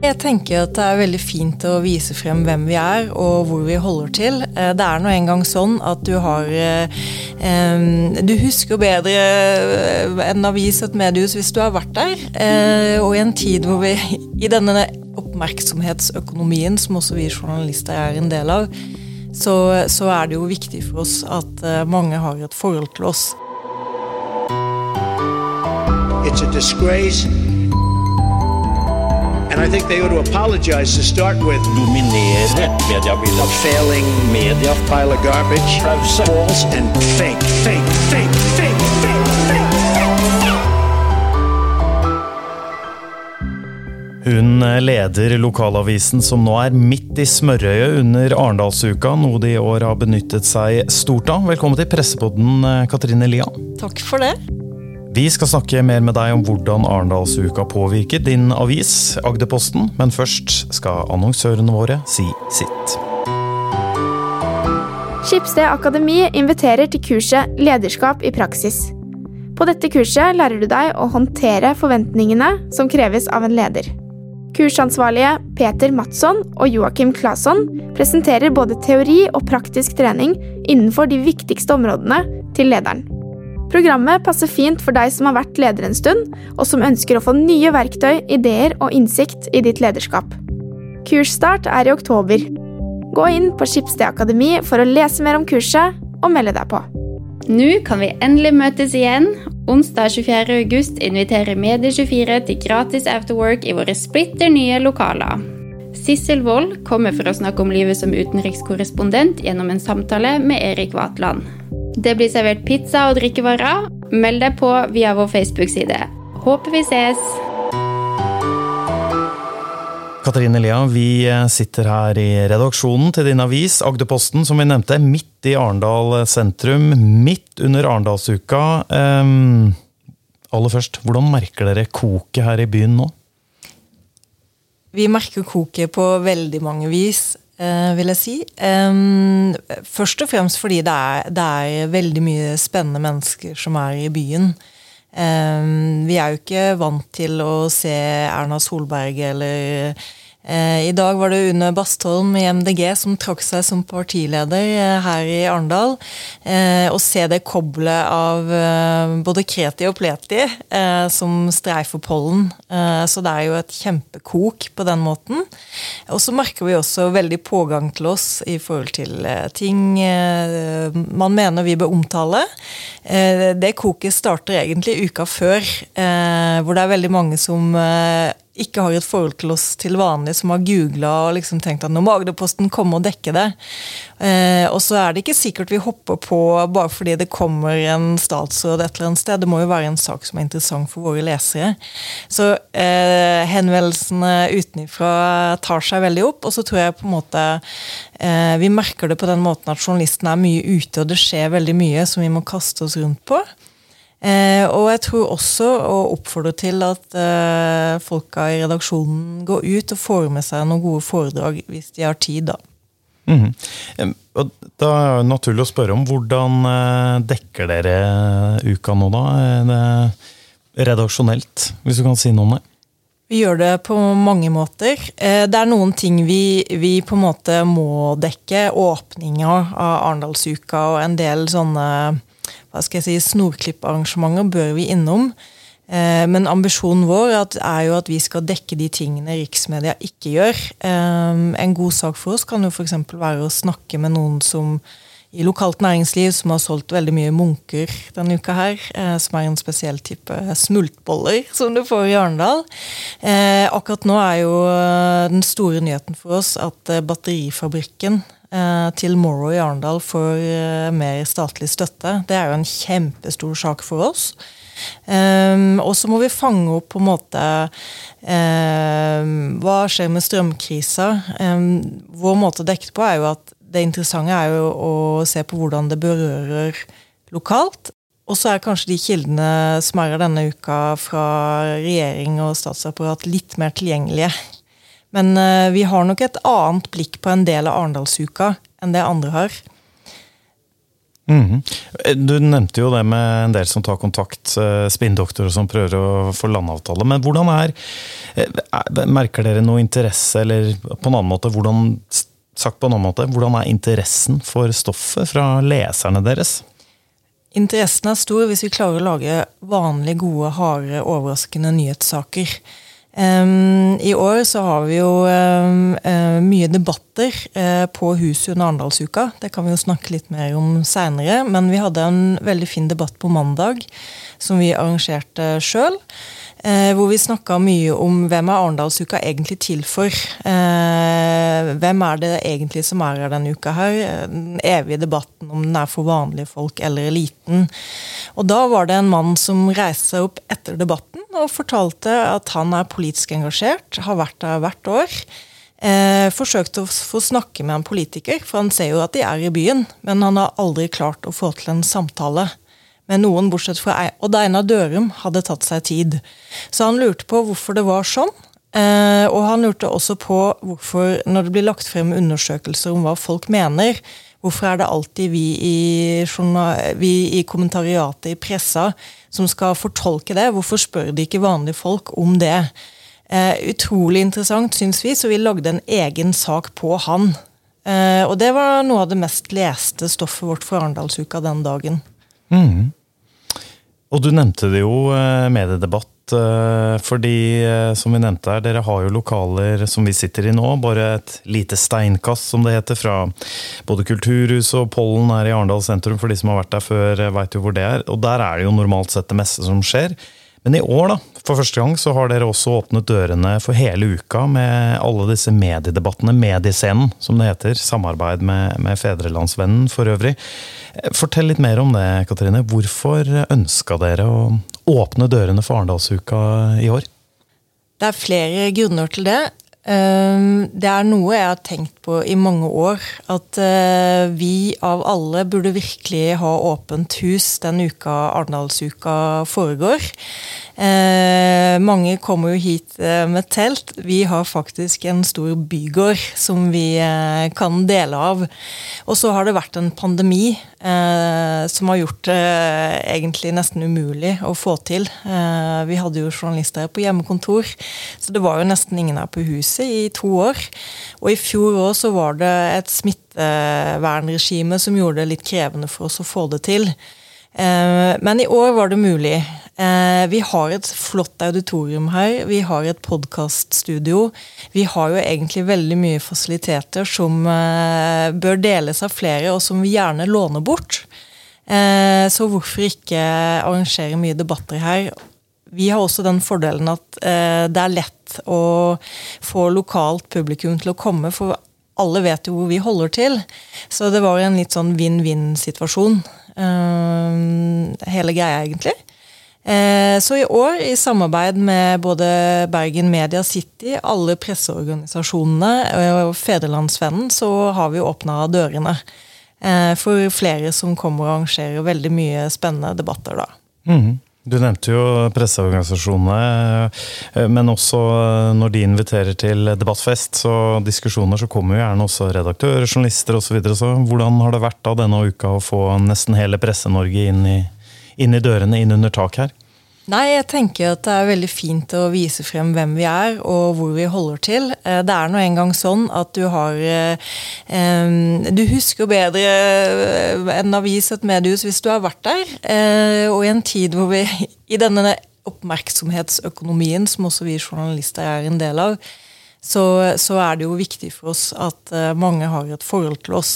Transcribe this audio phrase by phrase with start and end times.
[0.00, 3.66] Jeg tenker at det er veldig fint å vise frem hvem vi er og hvor
[3.66, 4.38] vi holder til.
[4.48, 6.88] Eh, det er nå engang sånn at du har eh,
[8.24, 9.12] Du husker bedre
[10.24, 12.16] en avis, og et mediehus, hvis du har vært der.
[12.32, 13.92] Eh, og i en tid hvor vi
[14.40, 14.86] i denne
[15.20, 18.72] oppmerksomhetsøkonomien, som også vi journalister er en del av,
[19.36, 23.30] så, så er det jo viktig for oss at mange har et forhold til oss.
[26.24, 27.49] It's a disgrace
[29.60, 31.62] And I think they ought to apologize to start with.
[31.76, 32.46] Dominere
[32.88, 33.40] mediebildet.
[33.44, 34.72] A failing media.
[34.88, 35.80] Pile of garbage.
[36.16, 39.68] False and fake, fake, fake, fake, fake, fake.
[44.24, 49.84] Hun leder lokalavisen som nå er midt i smørøyet under Arendalsuka, noe de i år
[49.90, 51.44] har benyttet seg stort av.
[51.52, 53.76] Velkommen til Pressepodden, Katrine Lian.
[53.80, 54.59] Takk for det.
[55.10, 60.70] Vi skal snakke mer med deg om hvordan Arendalsuka påvirker din avis, Agderposten, men først
[60.70, 62.94] skal annonsørene våre si sitt.
[65.26, 68.78] Skipsted Akademi inviterer til kurset Lederskap i praksis.
[69.58, 73.90] På dette kurset lærer du deg å håndtere forventningene som kreves av en leder.
[74.54, 77.66] Kursansvarlige Peter Matsson og Joakim Claesson
[77.98, 80.38] presenterer både teori og praktisk trening
[80.70, 82.22] innenfor de viktigste områdene
[82.54, 83.09] til lederen.
[83.70, 87.22] Programmet passer fint for deg som har vært leder en stund, og som ønsker å
[87.22, 90.26] få nye verktøy, ideer og innsikt i ditt lederskap.
[91.06, 92.42] Kursstart er i oktober.
[93.14, 96.82] Gå inn på Skipsted Akademi for å lese mer om kurset og melde deg på.
[97.50, 99.32] Nå kan vi endelig møtes igjen.
[99.70, 100.58] Onsdag 24.
[100.64, 105.40] august inviterer Medie24 til gratis afterwork i våre splitter nye lokaler.
[105.98, 110.94] Sissel Wold kommer for å snakke om livet som utenrikskorrespondent gjennom en samtale med Erik
[110.94, 111.42] Vatland.
[112.00, 113.90] Det blir servert pizza og drikkevarer.
[114.16, 115.98] Meld deg på via vår Facebook-side.
[116.40, 117.20] Håper vi ses!
[120.24, 125.48] Katarine Lea, vi sitter her i redaksjonen til din avis, Agderposten, som vi nevnte, midt
[125.48, 126.88] i Arendal sentrum.
[127.24, 128.62] Midt under Arendalsuka.
[128.88, 129.74] Um,
[130.56, 133.10] aller først, hvordan merker dere koket her i byen nå?
[134.96, 137.34] Vi merker koket på veldig mange vis.
[137.60, 138.34] Uh, vil jeg si.
[138.56, 139.52] Um,
[139.84, 144.08] først og fremst fordi det er, det er, veldig mye spennende mennesker som er i
[144.12, 144.54] byen.
[145.10, 150.10] Um, vi er jo ikke vant til å se Erna Solberg eller Eh,
[150.48, 155.28] I dag var det Une Bastholm i MDG som trakk seg som partileder eh, her
[155.28, 155.98] i Arendal.
[156.48, 158.48] Eh, å se det koblet av
[159.26, 160.46] både kreti og pleti
[161.12, 162.46] som streifer pollen.
[163.10, 165.44] Så det er jo et kjempekok på den måten.
[166.08, 171.66] Og så merker vi også veldig pågang til oss i forhold til ting man mener
[171.66, 172.44] vi bør omtale.
[173.04, 175.66] Det koket starter egentlig uka før,
[176.64, 177.74] hvor det er veldig mange som
[178.58, 181.92] ikke har et forhold til oss til vanlig, som har googla og liksom tenkt at
[181.94, 183.46] nå må Agderposten komme og dekke det.
[184.18, 186.40] Eh, og så er det ikke sikkert vi hopper på
[186.74, 189.40] bare fordi det kommer en statsråd et eller annet sted.
[189.44, 191.76] Det må jo være en sak som er interessant for våre lesere.
[192.26, 195.14] Så eh, henvendelsene utenfra
[195.62, 196.50] tar seg veldig opp.
[196.50, 197.46] Og så tror jeg på en måte
[198.18, 201.54] eh, vi merker det på den måten at journalistene er mye ute, og det skjer
[201.54, 203.38] veldig mye som vi må kaste oss rundt på.
[204.20, 209.94] Eh, og jeg tror også å oppfordre til at eh, folka i redaksjonen går ut
[209.96, 212.58] og får med seg noen gode foredrag hvis de har tid, da.
[213.30, 214.14] Mm -hmm.
[214.34, 220.10] og da er det naturlig å spørre om hvordan eh, dekker dere uka nå, da?
[220.76, 222.62] Redaksjonelt, hvis du kan si noe om det?
[223.30, 224.98] Vi gjør det på mange måter.
[225.16, 228.72] Eh, det er noen ting vi, vi på en måte må dekke.
[228.74, 231.84] Åpninga av Arendalsuka og en del sånne
[232.70, 235.32] hva skal jeg si, snorklipparrangementer bør vi innom.
[235.90, 240.64] Eh, men ambisjonen vår er jo at vi skal dekke de tingene riksmedia ikke gjør.
[240.86, 242.94] Eh, en god sak for oss kan jo f.eks.
[243.10, 244.78] være å snakke med noen som
[245.30, 248.86] i lokalt næringsliv som har solgt veldig mye munker denne uka her.
[248.94, 252.62] Eh, som er en spesiell type smultboller som du får i Arendal.
[253.74, 254.54] akkurat nå er jo
[255.34, 258.22] den store nyheten for oss at Batterifabrikken
[258.98, 262.20] til Morrow i Arendal får eh, mer statlig støtte.
[262.26, 264.32] Det er jo en kjempestor sak for oss.
[265.04, 267.40] Um, og så må vi fange opp på en måte
[268.24, 271.08] um, Hva skjer med strømkrisa?
[271.36, 271.82] Um,
[272.16, 274.92] vår måte å dekke det på er jo at det interessante er jo å
[275.28, 276.78] se på hvordan det berører
[277.34, 277.92] lokalt.
[278.30, 279.50] Og så er kanskje de kildene
[279.84, 281.26] som er denne uka fra
[281.76, 284.30] regjering og statsapparat litt mer tilgjengelige
[285.16, 289.04] men uh, vi har nok et annet blikk på en del av Arendalsuka enn det
[289.04, 289.60] andre har.
[291.30, 291.62] Mm.
[292.26, 296.32] Du nevnte jo det med en del som tar kontakt, eh, spinndoktorer som prøver å
[296.34, 297.06] få landavtale.
[297.06, 297.74] Men hvordan er
[298.34, 301.92] eh, Merker dere noe interesse, eller på en annen måte, hvordan,
[302.58, 306.64] sagt på en annen måte, hvordan er interessen for stoffet fra leserne deres?
[307.54, 312.58] Interessen er stor hvis vi klarer å lage vanlige, gode, harde, overraskende nyhetssaker.
[313.16, 318.68] Um, I år så har vi jo um, uh, mye debatter uh, på huset under
[318.68, 319.30] Arendalsuka.
[319.42, 321.42] Det kan vi jo snakke litt mer om seinere.
[321.48, 323.82] Men vi hadde en veldig fin debatt på mandag
[324.38, 325.98] som vi arrangerte sjøl.
[326.60, 330.12] Uh, hvor vi snakka mye om hvem er Arendalsuka egentlig til for.
[330.44, 333.96] Eh, hvem er det egentlig som er her denne uka her?
[334.28, 337.64] Den evige debatten om den er for vanlige folk eller eliten.
[338.36, 342.50] Og da var det en mann som reiste seg opp etter debatten og fortalte at
[342.56, 345.14] han er politisk engasjert, har vært der hvert år.
[345.80, 349.46] Eh, forsøkte å få snakke med en politiker, for han ser jo at de er
[349.46, 352.50] i byen, men han har aldri klart å få til en samtale
[353.10, 356.20] med noen bortsett fra Odd Einar Dørum hadde tatt seg tid.
[356.70, 358.30] Så han lurte på hvorfor det var sånn.
[358.76, 363.16] Eh, og han lurte også på hvorfor, når det blir lagt frem undersøkelser om hva
[363.18, 363.98] folk mener,
[364.40, 365.76] hvorfor er det alltid vi i,
[367.00, 368.90] vi i kommentariatet i pressa
[369.30, 370.48] som skal fortolke det?
[370.54, 372.70] Hvorfor spør de ikke vanlige folk om det?
[373.30, 377.30] Eh, utrolig interessant, syns vi, så vi lagde en egen sak på han.
[377.86, 382.00] Eh, og det var noe av det mest leste stoffet vårt for Arendalsuka den dagen.
[382.50, 382.90] Mm.
[384.10, 386.08] Og du nevnte det jo, eh, mediedebatt.
[386.32, 390.54] Eh, fordi, eh, som vi nevnte her, dere har jo lokaler som vi sitter i
[390.54, 390.80] nå.
[390.82, 393.32] Bare et lite steinkast, som det heter, fra
[393.86, 396.18] både Kulturhuset og Pollen her i Arendal sentrum.
[396.18, 398.02] For de som har vært der før, veit jo hvor det er.
[398.08, 400.16] Og der er det jo normalt sett det meste som skjer.
[400.62, 404.10] Men i år, da, for første gang, så har dere også åpnet dørene for hele
[404.18, 406.34] uka med alle disse mediedebattene.
[406.36, 407.78] Mediescenen, som det heter.
[407.80, 410.34] Samarbeid med, med Fedrelandsvennen for øvrig.
[411.16, 412.60] Fortell litt mer om det, Katrine.
[412.68, 414.42] Hvorfor ønska dere å
[414.90, 416.42] åpne dørene for Arendalsuka
[416.82, 417.08] i år?
[418.00, 419.40] Det er flere grunner til det.
[419.90, 423.02] Ehm, det er noe jeg har tenkt på i mange år.
[423.32, 429.16] At eh, vi av alle burde virkelig ha åpent hus den uka Arendalsuka
[429.50, 430.04] foregår.
[430.80, 433.92] Eh, mange kommer jo hit eh, med telt.
[434.00, 438.46] Vi har faktisk en stor bygård som vi eh, kan dele av.
[439.04, 443.84] Og så har det vært en pandemi eh, som har gjort det eh, egentlig nesten
[443.84, 445.04] umulig å få til.
[445.28, 447.68] Eh, vi hadde jo journalister på hjemmekontor,
[448.16, 450.64] så det var jo nesten ingen her på huset i to år.
[451.20, 456.08] Og i fjor òg så var det et smittevernregime som gjorde det litt krevende for
[456.08, 456.94] oss å få det til.
[457.50, 459.40] Men i år var det mulig.
[459.80, 462.44] Eh, vi har et flott auditorium her.
[462.50, 464.26] Vi har et podkaststudio.
[464.74, 469.80] Vi har jo egentlig veldig mye fasiliteter som eh, bør deles av flere, og som
[469.80, 471.00] vi gjerne låner bort.
[471.64, 473.22] Eh, så hvorfor ikke
[473.64, 475.08] arrangere mye debatter her?
[475.72, 478.98] Vi har også den fordelen at det er lett å
[479.46, 481.30] få lokalt publikum til å komme.
[481.30, 481.54] for
[482.00, 483.38] alle vet jo hvor vi holder til.
[483.88, 486.18] Så det var en litt sånn vinn-vinn-situasjon.
[488.10, 488.96] hele greia, egentlig.
[489.64, 492.26] Eh, så i år, i samarbeid med både
[492.72, 495.72] Bergen Media City, alle presseorganisasjonene
[496.24, 498.96] og Fedrelandsvennen, så har vi åpna dørene
[499.60, 503.48] eh, for flere som kommer og arrangerer veldig mye spennende debatter da.
[503.88, 504.18] Mm.
[504.50, 505.02] Du nevnte jo
[505.36, 506.90] presseorganisasjonene,
[507.36, 507.98] eh, men også
[508.56, 513.50] når de inviterer til debattfest og diskusjoner, så kommer jo gjerne også redaktører, journalister osv.
[513.50, 513.76] Så videre.
[513.76, 517.58] så hvordan har det vært da denne uka å få nesten hele Presse-Norge inn i
[518.20, 519.54] inn i dørene, inn under tak her?
[520.10, 523.76] Nei, jeg tenker at det er veldig fint å vise frem hvem vi er og
[523.78, 524.68] hvor vi holder til.
[524.82, 527.30] Eh, det er nå engang sånn at du har eh,
[528.50, 532.54] Du husker bedre eh, en avis, et mediehus, hvis du har vært der.
[533.30, 534.24] Og i en tid hvor vi
[534.70, 535.14] i denne
[535.48, 538.98] oppmerksomhetsøkonomien, som også vi journalister er en del av,
[539.60, 539.84] så,
[540.16, 543.52] så, er det jo viktig for oss at uh, mange har et forhold til oss.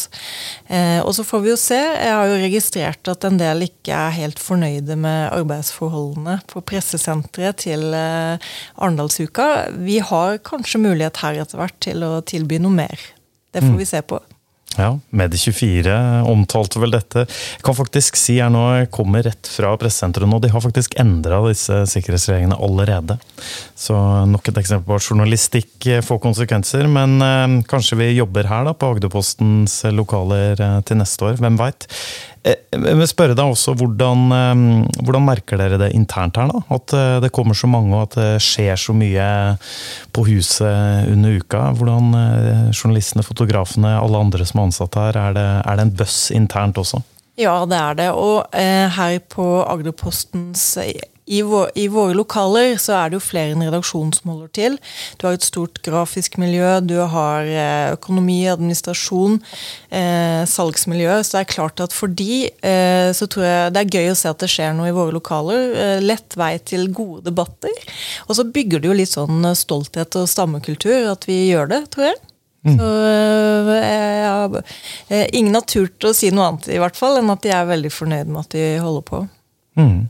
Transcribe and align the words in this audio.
Eh, 0.68 1.00
og 1.00 1.14
så 1.16 1.24
får 1.24 1.40
vi 1.44 1.50
jo 1.52 1.56
se. 1.60 1.78
Jeg 1.80 2.12
har 2.12 2.28
jo 2.28 2.42
registrert 2.42 3.08
at 3.08 3.24
en 3.24 3.40
del 3.40 3.64
ikke 3.64 3.96
er 3.96 4.18
helt 4.18 4.42
fornøyde 4.42 4.98
med 5.00 5.32
arbeidsforholdene 5.32 6.38
på 6.50 6.60
pressesenteret 6.68 7.64
til 7.64 7.96
eh, 7.96 8.52
Arendalsuka. 8.76 9.48
Vi 9.80 9.98
har 10.04 10.42
kanskje 10.44 10.82
mulighet 10.84 11.24
her 11.24 11.40
etter 11.40 11.62
hvert 11.62 11.80
til 11.84 12.04
å 12.04 12.18
tilby 12.20 12.60
noe 12.60 12.84
mer. 12.84 13.08
Det 13.54 13.64
får 13.64 13.72
mm. 13.72 13.80
vi 13.80 13.88
se 13.88 14.04
på. 14.04 14.20
Ja, 14.74 14.90
Medie24 15.14 15.94
omtalte 16.26 16.80
vel 16.82 16.94
dette. 16.96 17.24
Jeg 17.28 17.62
kan 17.66 17.76
faktisk 17.78 18.18
si 18.18 18.40
her 18.40 18.50
nå, 18.50 18.62
jeg 18.80 18.90
kommer 18.94 19.22
rett 19.26 19.46
fra 19.50 19.70
pressesenteret 19.78 20.30
nå, 20.30 20.40
de 20.42 20.50
har 20.50 20.64
faktisk 20.64 20.96
endra 21.00 21.38
disse 21.46 21.84
sikkerhetsreglene 21.92 22.58
allerede. 22.58 23.18
Så 23.78 23.94
nok 24.30 24.50
et 24.50 24.60
eksempel 24.64 24.88
på 24.88 24.98
at 24.98 25.06
journalistikk 25.06 25.88
får 26.06 26.22
konsekvenser. 26.24 26.88
Men 26.90 27.16
eh, 27.22 27.58
kanskje 27.70 28.00
vi 28.02 28.12
jobber 28.16 28.50
her 28.50 28.66
da, 28.66 28.74
på 28.74 28.94
Agderpostens 28.96 29.82
lokaler 29.94 30.58
eh, 30.58 30.78
til 30.88 30.98
neste 30.98 31.30
år. 31.30 31.38
Hvem 31.42 31.60
veit. 31.60 31.88
Eh, 32.44 32.60
jeg 32.76 32.98
vil 32.98 33.08
spørre 33.08 33.36
deg 33.36 33.54
også, 33.54 33.72
hvordan, 33.80 34.24
eh, 34.36 34.98
hvordan, 35.00 35.24
merker 35.24 35.60
dere 35.60 35.78
det 35.80 35.94
internt 35.96 36.36
her? 36.36 36.50
da? 36.52 36.60
At 36.76 36.92
eh, 36.92 37.16
det 37.24 37.32
kommer 37.32 37.56
så 37.56 37.70
mange 37.70 37.94
og 37.96 38.10
at 38.10 38.18
det 38.18 38.42
skjer 38.44 38.76
så 38.80 38.92
mye 38.96 39.28
på 40.12 40.26
huset 40.28 41.08
under 41.10 41.40
uka. 41.40 41.70
Hvordan 41.78 42.12
journalistene, 42.74 43.24
fotografene, 43.24 43.96
alle 43.96 44.20
andre 44.20 44.44
som 44.44 44.60
er 44.60 44.68
ansatt 44.68 45.00
her, 45.00 45.16
er 45.16 45.36
det, 45.36 45.48
er 45.64 45.80
det 45.80 45.88
en 45.88 45.96
buzz 45.96 46.18
internt 46.34 46.80
også? 46.80 47.00
Ja, 47.40 47.64
det 47.66 47.78
er 47.80 47.96
det. 47.98 48.10
Og 48.14 48.44
eh, 48.54 48.86
her 48.94 49.18
på 49.32 49.46
Agderpostens 49.64 50.76
i, 51.26 51.40
vår, 51.42 51.70
I, 51.74 51.86
våre 51.88 52.14
lokaler 52.16 52.74
så 52.80 52.96
er 52.98 53.10
det 53.10 53.18
jo 53.18 53.24
flere 53.24 53.54
enn 53.54 53.64
redaksjon 53.64 54.12
som 54.16 54.32
holder 54.32 54.50
til. 54.56 54.76
Du 55.16 55.26
har 55.26 55.36
et 55.36 55.46
stort 55.46 55.80
grafisk 55.86 56.36
miljø, 56.40 56.68
du 56.84 56.98
har 57.00 57.48
eh, 57.48 57.94
økonomi, 57.94 58.42
administrasjon, 58.52 59.38
eh, 59.88 60.42
salgsmiljø. 60.50 61.16
Så 61.22 61.38
det 61.38 61.42
er 61.44 61.52
klart 61.54 61.80
at 61.84 61.96
for 61.96 62.12
de 62.12 62.44
eh, 62.50 63.08
så 63.16 63.28
tror 63.30 63.48
jeg 63.48 63.72
det 63.74 63.84
er 63.84 63.96
gøy 63.96 64.12
å 64.12 64.18
se 64.20 64.34
at 64.34 64.44
det 64.44 64.50
skjer 64.52 64.76
noe 64.76 64.90
i 64.92 64.96
våre 64.96 65.16
lokaler. 65.16 65.72
Eh, 65.72 66.04
lett 66.04 66.36
vei 66.40 66.52
til 66.60 66.90
gode 66.92 67.24
debatter. 67.30 67.72
Og 68.28 68.36
så 68.36 68.44
bygger 68.44 68.84
det 68.84 68.92
jo 68.92 69.00
litt 69.00 69.14
sånn 69.14 69.48
stolthet 69.56 70.20
og 70.20 70.28
stammekultur 70.28 71.10
at 71.14 71.28
vi 71.30 71.46
gjør 71.48 71.72
det, 71.72 71.82
tror 71.94 72.10
jeg. 72.12 72.20
Mm. 72.64 72.78
Så 72.78 72.90
eh, 73.04 73.72
jeg, 74.24 74.64
eh, 75.08 75.26
Ingen 75.36 75.56
har 75.56 75.66
turt 75.68 76.04
å 76.08 76.14
si 76.16 76.30
noe 76.32 76.48
annet 76.48 76.70
i 76.72 76.80
hvert 76.80 76.96
fall 76.96 77.18
enn 77.20 77.32
at 77.32 77.44
de 77.44 77.52
er 77.52 77.68
veldig 77.68 77.92
fornøyd 77.92 78.30
med 78.30 78.40
at 78.40 78.56
de 78.56 78.68
holder 78.80 79.04
på. 79.08 79.24
Mm. 79.76 80.06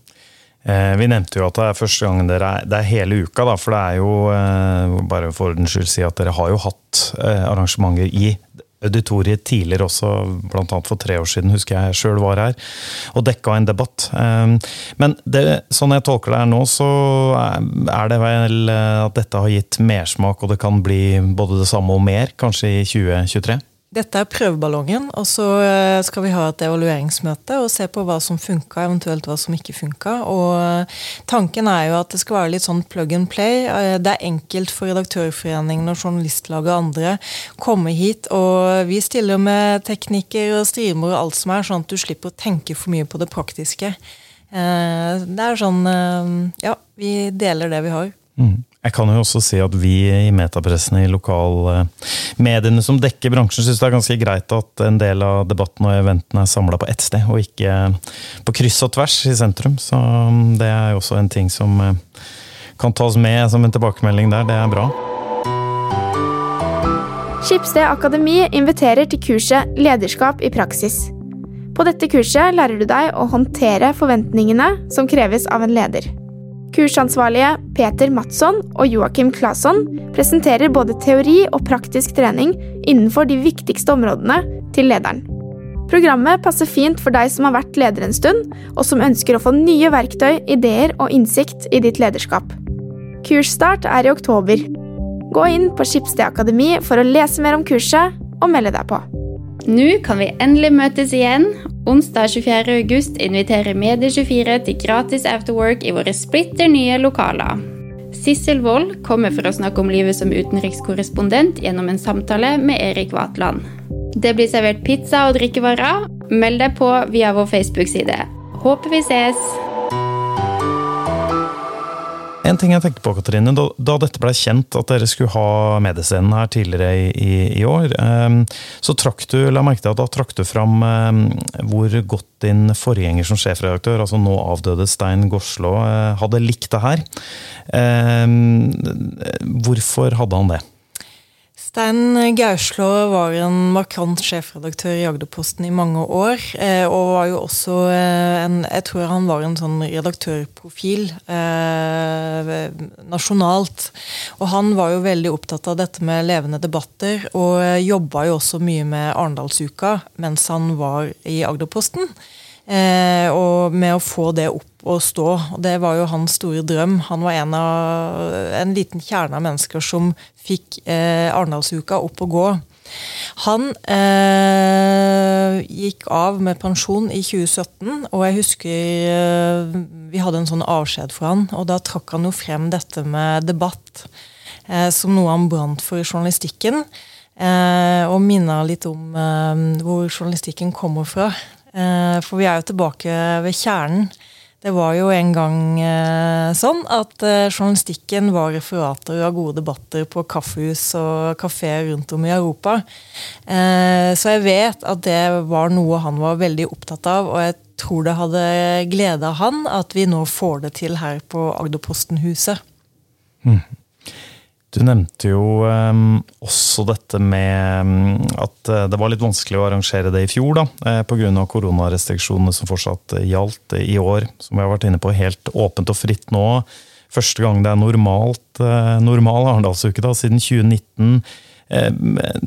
Eh, 0.64 0.94
vi 0.96 1.08
nevnte 1.12 1.40
jo 1.40 1.48
at 1.50 1.58
det 1.58 1.64
er 1.68 1.76
første 1.76 2.08
gang 2.08 2.28
dere 2.28 2.50
er, 2.56 2.68
det 2.68 2.78
er 2.78 2.88
hele 2.88 3.20
uka, 3.26 3.44
da, 3.44 3.56
for 3.60 3.74
det 3.74 3.80
er 3.84 3.98
jo 4.00 4.12
eh, 4.32 4.94
Bare 5.10 5.32
for 5.36 5.52
ordens 5.52 5.74
skyld 5.74 5.90
si 5.92 6.04
at 6.06 6.16
dere 6.16 6.32
har 6.32 6.54
jo 6.54 6.60
hatt 6.64 7.02
eh, 7.20 7.44
arrangementer 7.50 8.08
i 8.08 8.32
auditoriet 8.84 9.44
tidligere 9.48 9.86
også, 9.86 10.08
bl.a. 10.52 10.78
for 10.84 11.00
tre 11.00 11.16
år 11.16 11.28
siden, 11.28 11.52
husker 11.54 11.78
jeg 11.78 11.96
sjøl 11.96 12.18
var 12.20 12.36
her, 12.36 12.56
og 13.16 13.24
dekka 13.24 13.54
en 13.56 13.68
debatt. 13.70 14.10
Men 15.00 15.14
det, 15.24 15.44
sånn 15.72 15.94
jeg 15.96 16.04
tolker 16.04 16.34
det 16.34 16.42
her 16.42 16.50
nå, 16.50 16.58
så 16.68 16.88
er 17.32 18.12
det 18.12 18.18
vel 18.20 18.68
at 18.68 19.16
dette 19.16 19.40
har 19.40 19.54
gitt 19.54 19.80
mersmak, 19.80 20.44
og 20.44 20.52
det 20.52 20.60
kan 20.60 20.84
bli 20.84 21.16
både 21.32 21.62
det 21.62 21.70
samme 21.72 21.96
og 21.96 22.04
mer, 22.04 22.36
kanskje 22.36 22.74
i 22.74 22.84
2023? 22.84 23.56
Dette 23.94 24.18
er 24.18 24.26
prøveballongen, 24.26 25.06
og 25.14 25.26
så 25.28 25.44
eh, 25.62 26.00
skal 26.02 26.24
vi 26.24 26.32
ha 26.34 26.48
et 26.50 26.62
evalueringsmøte 26.66 27.60
og 27.62 27.68
se 27.70 27.86
på 27.90 28.02
hva 28.06 28.16
som 28.22 28.40
funka, 28.42 28.88
eventuelt 28.88 29.28
hva 29.28 29.36
som 29.38 29.54
ikke 29.54 29.74
funka. 29.76 30.16
Og 30.30 30.56
eh, 30.58 30.96
tanken 31.30 31.70
er 31.70 31.90
jo 31.90 31.98
at 32.00 32.10
det 32.10 32.18
skal 32.22 32.40
være 32.40 32.54
litt 32.56 32.66
sånn 32.66 32.82
plug 32.90 33.14
and 33.14 33.30
play. 33.30 33.68
Eh, 33.70 33.94
det 34.02 34.16
er 34.16 34.26
enkelt 34.26 34.72
for 34.74 34.90
Redaktørforeningen 34.90 35.92
og 35.92 36.00
Journalistlaget 36.00 36.72
og 36.72 36.80
andre 36.80 37.14
komme 37.62 37.94
hit, 37.94 38.26
og 38.34 38.88
vi 38.90 38.98
stiller 39.04 39.38
med 39.38 39.86
teknikker 39.86 40.56
og 40.58 40.66
streamer 40.72 41.12
og 41.14 41.20
alt 41.20 41.38
som 41.38 41.54
er, 41.54 41.66
sånn 41.70 41.86
at 41.86 41.94
du 41.94 42.00
slipper 42.00 42.32
å 42.32 42.38
tenke 42.46 42.74
for 42.78 42.94
mye 42.96 43.06
på 43.06 43.22
det 43.22 43.30
praktiske. 43.30 43.94
Det 44.54 45.42
er 45.42 45.56
sånn 45.58 45.80
Ja, 46.62 46.76
vi 46.94 47.30
deler 47.34 47.72
det 47.72 47.80
vi 47.86 47.90
har. 47.94 48.12
Mm. 48.38 48.62
Jeg 48.84 48.92
kan 48.92 49.08
jo 49.08 49.22
også 49.22 49.40
si 49.40 49.58
at 49.64 49.72
vi 49.80 49.94
i 50.12 50.32
metapressen 50.34 50.98
i 51.00 51.08
lokalmediene 52.34 52.82
som 52.82 53.00
dekker 53.00 53.30
bransjen, 53.30 53.64
syns 53.64 53.80
det 53.80 53.86
er 53.86 53.94
ganske 53.94 54.16
greit 54.18 54.52
at 54.52 54.80
en 54.80 54.98
del 54.98 55.22
av 55.22 55.46
debatten 55.48 55.86
og 55.86 55.94
eventene 55.94 56.42
er 56.42 56.46
samla 56.46 56.78
på 56.78 56.86
ett 56.88 57.00
sted, 57.00 57.22
og 57.28 57.40
ikke 57.40 57.94
på 58.44 58.52
kryss 58.52 58.82
og 58.82 58.92
tvers 58.92 59.26
i 59.26 59.34
sentrum. 59.34 59.78
Så 59.78 59.96
det 60.58 60.66
er 60.66 60.92
jo 60.92 61.00
også 61.00 61.18
en 61.18 61.28
ting 61.28 61.50
som 61.50 61.80
eh, 61.80 61.94
kan 62.78 62.92
tas 62.92 63.16
med 63.16 63.50
som 63.50 63.64
en 63.64 63.70
tilbakemelding 63.70 64.30
der. 64.30 64.44
Det 64.44 64.54
er 64.54 64.68
bra. 64.68 64.88
Skipsted 67.44 67.84
Akademi 67.84 68.48
inviterer 68.52 69.04
til 69.04 69.20
kurset 69.20 69.76
Lederskap 69.76 70.40
i 70.42 70.50
praksis. 70.50 71.10
På 71.74 71.84
dette 71.84 72.08
kurset 72.08 72.54
lærer 72.54 72.78
du 72.78 72.86
deg 72.86 73.12
å 73.18 73.26
håndtere 73.28 73.92
forventningene 73.94 74.90
som 74.94 75.08
kreves 75.10 75.46
av 75.50 75.66
en 75.66 75.74
leder. 75.74 76.23
Kursansvarlige 76.74 77.52
Peter 77.76 78.10
Matsson 78.10 78.58
og 78.74 78.88
Joakim 78.90 79.30
Claesson 79.34 79.84
presenterer 80.16 80.72
både 80.74 80.96
teori 81.04 81.44
og 81.52 81.62
praktisk 81.68 82.16
trening 82.16 82.56
innenfor 82.90 83.28
de 83.30 83.38
viktigste 83.44 83.94
områdene 83.94 84.40
til 84.74 84.90
lederen. 84.90 85.22
Programmet 85.90 86.42
passer 86.42 86.66
fint 86.66 86.98
for 86.98 87.14
deg 87.14 87.30
som 87.30 87.46
har 87.46 87.54
vært 87.60 87.78
leder 87.78 88.06
en 88.06 88.16
stund, 88.16 88.48
og 88.74 88.82
som 88.88 89.04
ønsker 89.04 89.36
å 89.36 89.42
få 89.44 89.52
nye 89.54 89.92
verktøy, 89.94 90.40
ideer 90.50 90.96
og 90.98 91.12
innsikt 91.14 91.68
i 91.70 91.82
ditt 91.84 92.00
lederskap. 92.02 92.48
Kursstart 93.24 93.86
er 93.86 94.08
i 94.08 94.12
oktober. 94.12 94.64
Gå 95.34 95.50
inn 95.50 95.70
på 95.76 95.86
Skipsted 95.86 96.26
Akademi 96.26 96.74
for 96.82 96.98
å 96.98 97.06
lese 97.06 97.44
mer 97.44 97.54
om 97.58 97.66
kurset 97.66 98.18
og 98.40 98.50
melde 98.50 98.74
deg 98.74 98.88
på. 98.90 98.98
Nå 99.64 99.86
kan 100.04 100.18
vi 100.20 100.26
endelig 100.44 100.70
møtes 100.76 101.12
igjen. 101.16 101.46
Onsdag 101.88 102.34
24. 102.34 102.74
august 102.82 103.16
inviterer 103.22 103.76
Medie24 103.76 104.58
til 104.66 104.76
gratis 104.82 105.24
afterwork 105.24 105.86
i 105.88 105.94
våre 105.96 106.12
splitter 106.12 106.68
nye 106.68 106.98
lokaler. 107.00 107.62
Sissel 108.14 108.60
Wold 108.64 108.98
kommer 109.06 109.32
for 109.32 109.48
å 109.48 109.54
snakke 109.56 109.80
om 109.80 109.90
livet 109.92 110.18
som 110.20 110.32
utenrikskorrespondent 110.32 111.64
gjennom 111.64 111.88
en 111.88 112.00
samtale 112.00 112.54
med 112.60 112.80
Erik 112.92 113.16
Vatland. 113.16 113.64
Det 114.20 114.36
blir 114.36 114.52
servert 114.52 114.84
pizza 114.84 115.26
og 115.30 115.38
drikkevarer. 115.40 116.10
Meld 116.28 116.60
deg 116.60 116.76
på 116.76 116.90
via 117.12 117.32
vår 117.36 117.48
Facebook-side. 117.56 118.20
Håper 118.64 118.92
vi 118.92 119.00
ses! 119.04 119.63
En 122.44 122.58
ting 122.60 122.74
jeg 122.74 122.82
tenkte 122.84 123.00
på, 123.04 123.14
Katrine, 123.16 123.54
da, 123.56 123.64
da 123.80 123.94
dette 124.02 124.20
ble 124.20 124.32
kjent 124.36 124.76
at 124.76 124.90
dere 124.90 125.08
skulle 125.08 125.32
ha 125.32 125.78
mediescenen 125.84 126.34
her 126.36 126.50
tidligere 126.52 126.90
i, 126.92 127.06
i, 127.16 127.36
i 127.60 127.64
år, 127.68 127.94
um, 127.96 128.42
så 128.84 128.96
trakk 129.00 129.24
du 129.32 129.38
la 129.48 129.62
merke 129.64 129.80
til 129.84 129.94
at 129.94 130.00
da 130.02 130.06
trakk 130.12 130.34
du 130.36 130.42
fram 130.44 130.84
um, 130.84 131.22
hvor 131.70 131.96
godt 132.14 132.28
din 132.44 132.66
forgjenger 132.76 133.24
som 133.24 133.40
sjefredaktør, 133.40 134.02
altså 134.04 134.20
nå 134.20 134.36
avdøde 134.42 134.88
Stein 134.90 135.30
Gorslå, 135.32 135.72
uh, 135.80 136.12
hadde 136.20 136.42
likt 136.44 136.68
det 136.74 136.82
her. 136.84 137.04
Um, 137.72 138.74
hvorfor 139.64 140.20
hadde 140.20 140.42
han 140.42 140.56
det? 140.56 140.60
Stein 141.74 142.36
Gauslå 142.38 142.86
var 143.10 143.32
en 143.34 143.72
markant 143.74 144.20
sjefredaktør 144.22 144.92
i 144.94 145.06
Agderposten 145.08 145.64
i 145.66 145.72
mange 145.74 146.04
år. 146.06 146.38
Eh, 146.54 146.84
og 146.86 147.08
var 147.16 147.24
jo 147.32 147.40
også 147.40 147.78
eh, 147.90 148.34
en 148.44 148.60
Jeg 148.62 148.84
tror 148.86 149.08
han 149.10 149.26
var 149.26 149.42
en 149.42 149.56
sånn 149.58 149.82
redaktørprofil 149.82 151.08
eh, 151.26 152.52
nasjonalt. 153.10 153.88
Og 154.38 154.46
han 154.52 154.70
var 154.78 154.94
jo 154.94 155.02
veldig 155.02 155.32
opptatt 155.34 155.66
av 155.72 155.80
dette 155.82 156.06
med 156.06 156.28
levende 156.30 156.62
debatter, 156.62 157.26
og 157.34 157.58
eh, 157.64 157.82
jobba 157.82 158.28
jo 158.28 158.38
også 158.38 158.62
mye 158.62 158.86
med 158.94 159.10
Arendalsuka 159.10 159.96
mens 160.22 160.46
han 160.54 160.76
var 160.78 161.10
i 161.26 161.40
Agderposten. 161.42 162.06
Eh, 162.70 163.34
og 163.34 163.74
med 163.74 163.98
å 163.98 164.04
få 164.14 164.30
det 164.38 164.46
opp 164.54 164.70
og 164.84 165.00
stå. 165.02 165.26
og 165.56 165.62
Det 165.64 165.78
var 165.82 165.98
jo 165.98 166.10
hans 166.10 166.36
store 166.38 166.62
drøm. 166.66 166.98
Han 167.08 167.24
var 167.24 167.40
en, 167.40 167.56
av, 167.56 168.36
en 168.60 168.74
liten 168.76 169.02
kjerne 169.02 169.38
av 169.38 169.44
mennesker 169.44 169.82
som 169.84 170.12
fikk 170.44 170.82
eh, 170.84 171.32
Arendalsuka 171.32 171.98
opp 172.04 172.20
og 172.24 172.34
gå. 172.34 172.46
Han 173.46 173.70
eh, 173.90 175.62
gikk 175.64 176.04
av 176.12 176.42
med 176.44 176.60
pensjon 176.60 177.08
i 177.10 177.22
2017, 177.24 178.10
og 178.12 178.26
jeg 178.26 178.36
husker 178.36 178.76
eh, 179.14 179.80
vi 180.12 180.20
hadde 180.22 180.42
en 180.42 180.52
sånn 180.52 180.66
avskjed 180.68 181.14
for 181.16 181.30
han, 181.30 181.48
og 181.56 181.66
da 181.72 181.80
trakk 181.82 182.14
han 182.14 182.28
jo 182.28 182.34
frem 182.36 182.68
dette 182.74 183.02
med 183.08 183.48
debatt 183.48 184.04
eh, 184.68 184.90
som 184.94 185.16
noe 185.16 185.32
han 185.32 185.48
brant 185.50 185.82
for 185.82 185.98
i 185.98 186.06
journalistikken. 186.06 186.84
Eh, 187.34 188.04
og 188.06 188.20
minna 188.22 188.60
litt 188.68 188.84
om 188.86 189.16
hvor 189.82 190.06
journalistikken 190.06 190.70
kommer 190.76 191.08
fra. 191.08 191.32
Eh, 191.74 192.20
for 192.22 192.38
vi 192.38 192.46
er 192.46 192.60
jo 192.60 192.68
tilbake 192.70 193.14
ved 193.42 193.56
kjernen. 193.58 194.06
Det 194.64 194.72
var 194.72 194.94
jo 194.96 195.10
en 195.12 195.32
gang 195.36 195.56
eh, 195.76 196.50
sånn 196.56 196.80
at 196.88 197.20
eh, 197.20 197.50
journalistikken 197.50 198.30
var 198.32 198.54
referater 198.54 199.20
av 199.26 199.34
gode 199.36 199.58
debatter 199.58 200.06
på 200.08 200.24
kaffehus 200.24 200.86
og 200.96 201.36
kafeer 201.40 201.90
rundt 201.90 202.14
om 202.16 202.24
i 202.24 202.32
Europa. 202.32 202.78
Så 203.44 204.32
jeg 204.32 204.42
vet 204.46 204.86
at 204.88 205.02
det 205.04 205.20
var 205.50 205.72
noe 205.72 206.00
han 206.00 206.16
var 206.22 206.40
veldig 206.40 206.70
opptatt 206.72 207.04
av, 207.10 207.28
og 207.28 207.42
jeg 207.44 207.58
tror 207.80 208.06
det 208.06 208.16
hadde 208.16 208.44
gleda 208.88 209.34
han 209.36 209.66
at 209.68 209.92
vi 209.96 210.06
nå 210.08 210.22
får 210.28 210.64
det 210.64 210.72
til 210.80 210.96
her 211.02 211.20
på 211.28 211.50
Agderposten-huset. 211.58 212.64
Mm. 213.44 213.60
Du 214.74 214.80
nevnte 214.82 215.30
jo 215.30 215.62
um, 215.62 216.18
også 216.42 216.82
dette 216.88 217.20
med 217.22 217.86
um, 217.86 218.16
at 218.42 218.70
uh, 218.72 218.86
det 218.90 218.98
var 218.98 219.12
litt 219.12 219.22
vanskelig 219.22 219.60
å 219.60 219.66
arrangere 219.68 220.10
det 220.10 220.24
i 220.24 220.30
fjor, 220.32 220.58
da, 220.58 220.64
uh, 220.82 221.02
pga. 221.06 221.30
koronarestriksjonene 221.50 222.54
som 222.54 222.70
fortsatt 222.70 223.14
uh, 223.20 223.22
gjaldt 223.22 223.76
i 223.78 223.94
år. 224.02 224.26
Som 224.42 224.58
vi 224.58 224.64
har 224.64 224.72
vært 224.72 224.88
inne 224.88 224.98
på, 225.02 225.14
helt 225.14 225.52
åpent 225.54 225.94
og 225.94 225.98
fritt 225.98 226.26
nå. 226.34 226.46
Første 227.14 227.44
gang 227.44 227.62
det 227.62 227.70
er 227.70 227.78
normalt, 227.78 228.58
normal 229.04 229.44
Arendalsuke 229.52 230.02
siden 230.18 230.40
2019. 230.42 231.20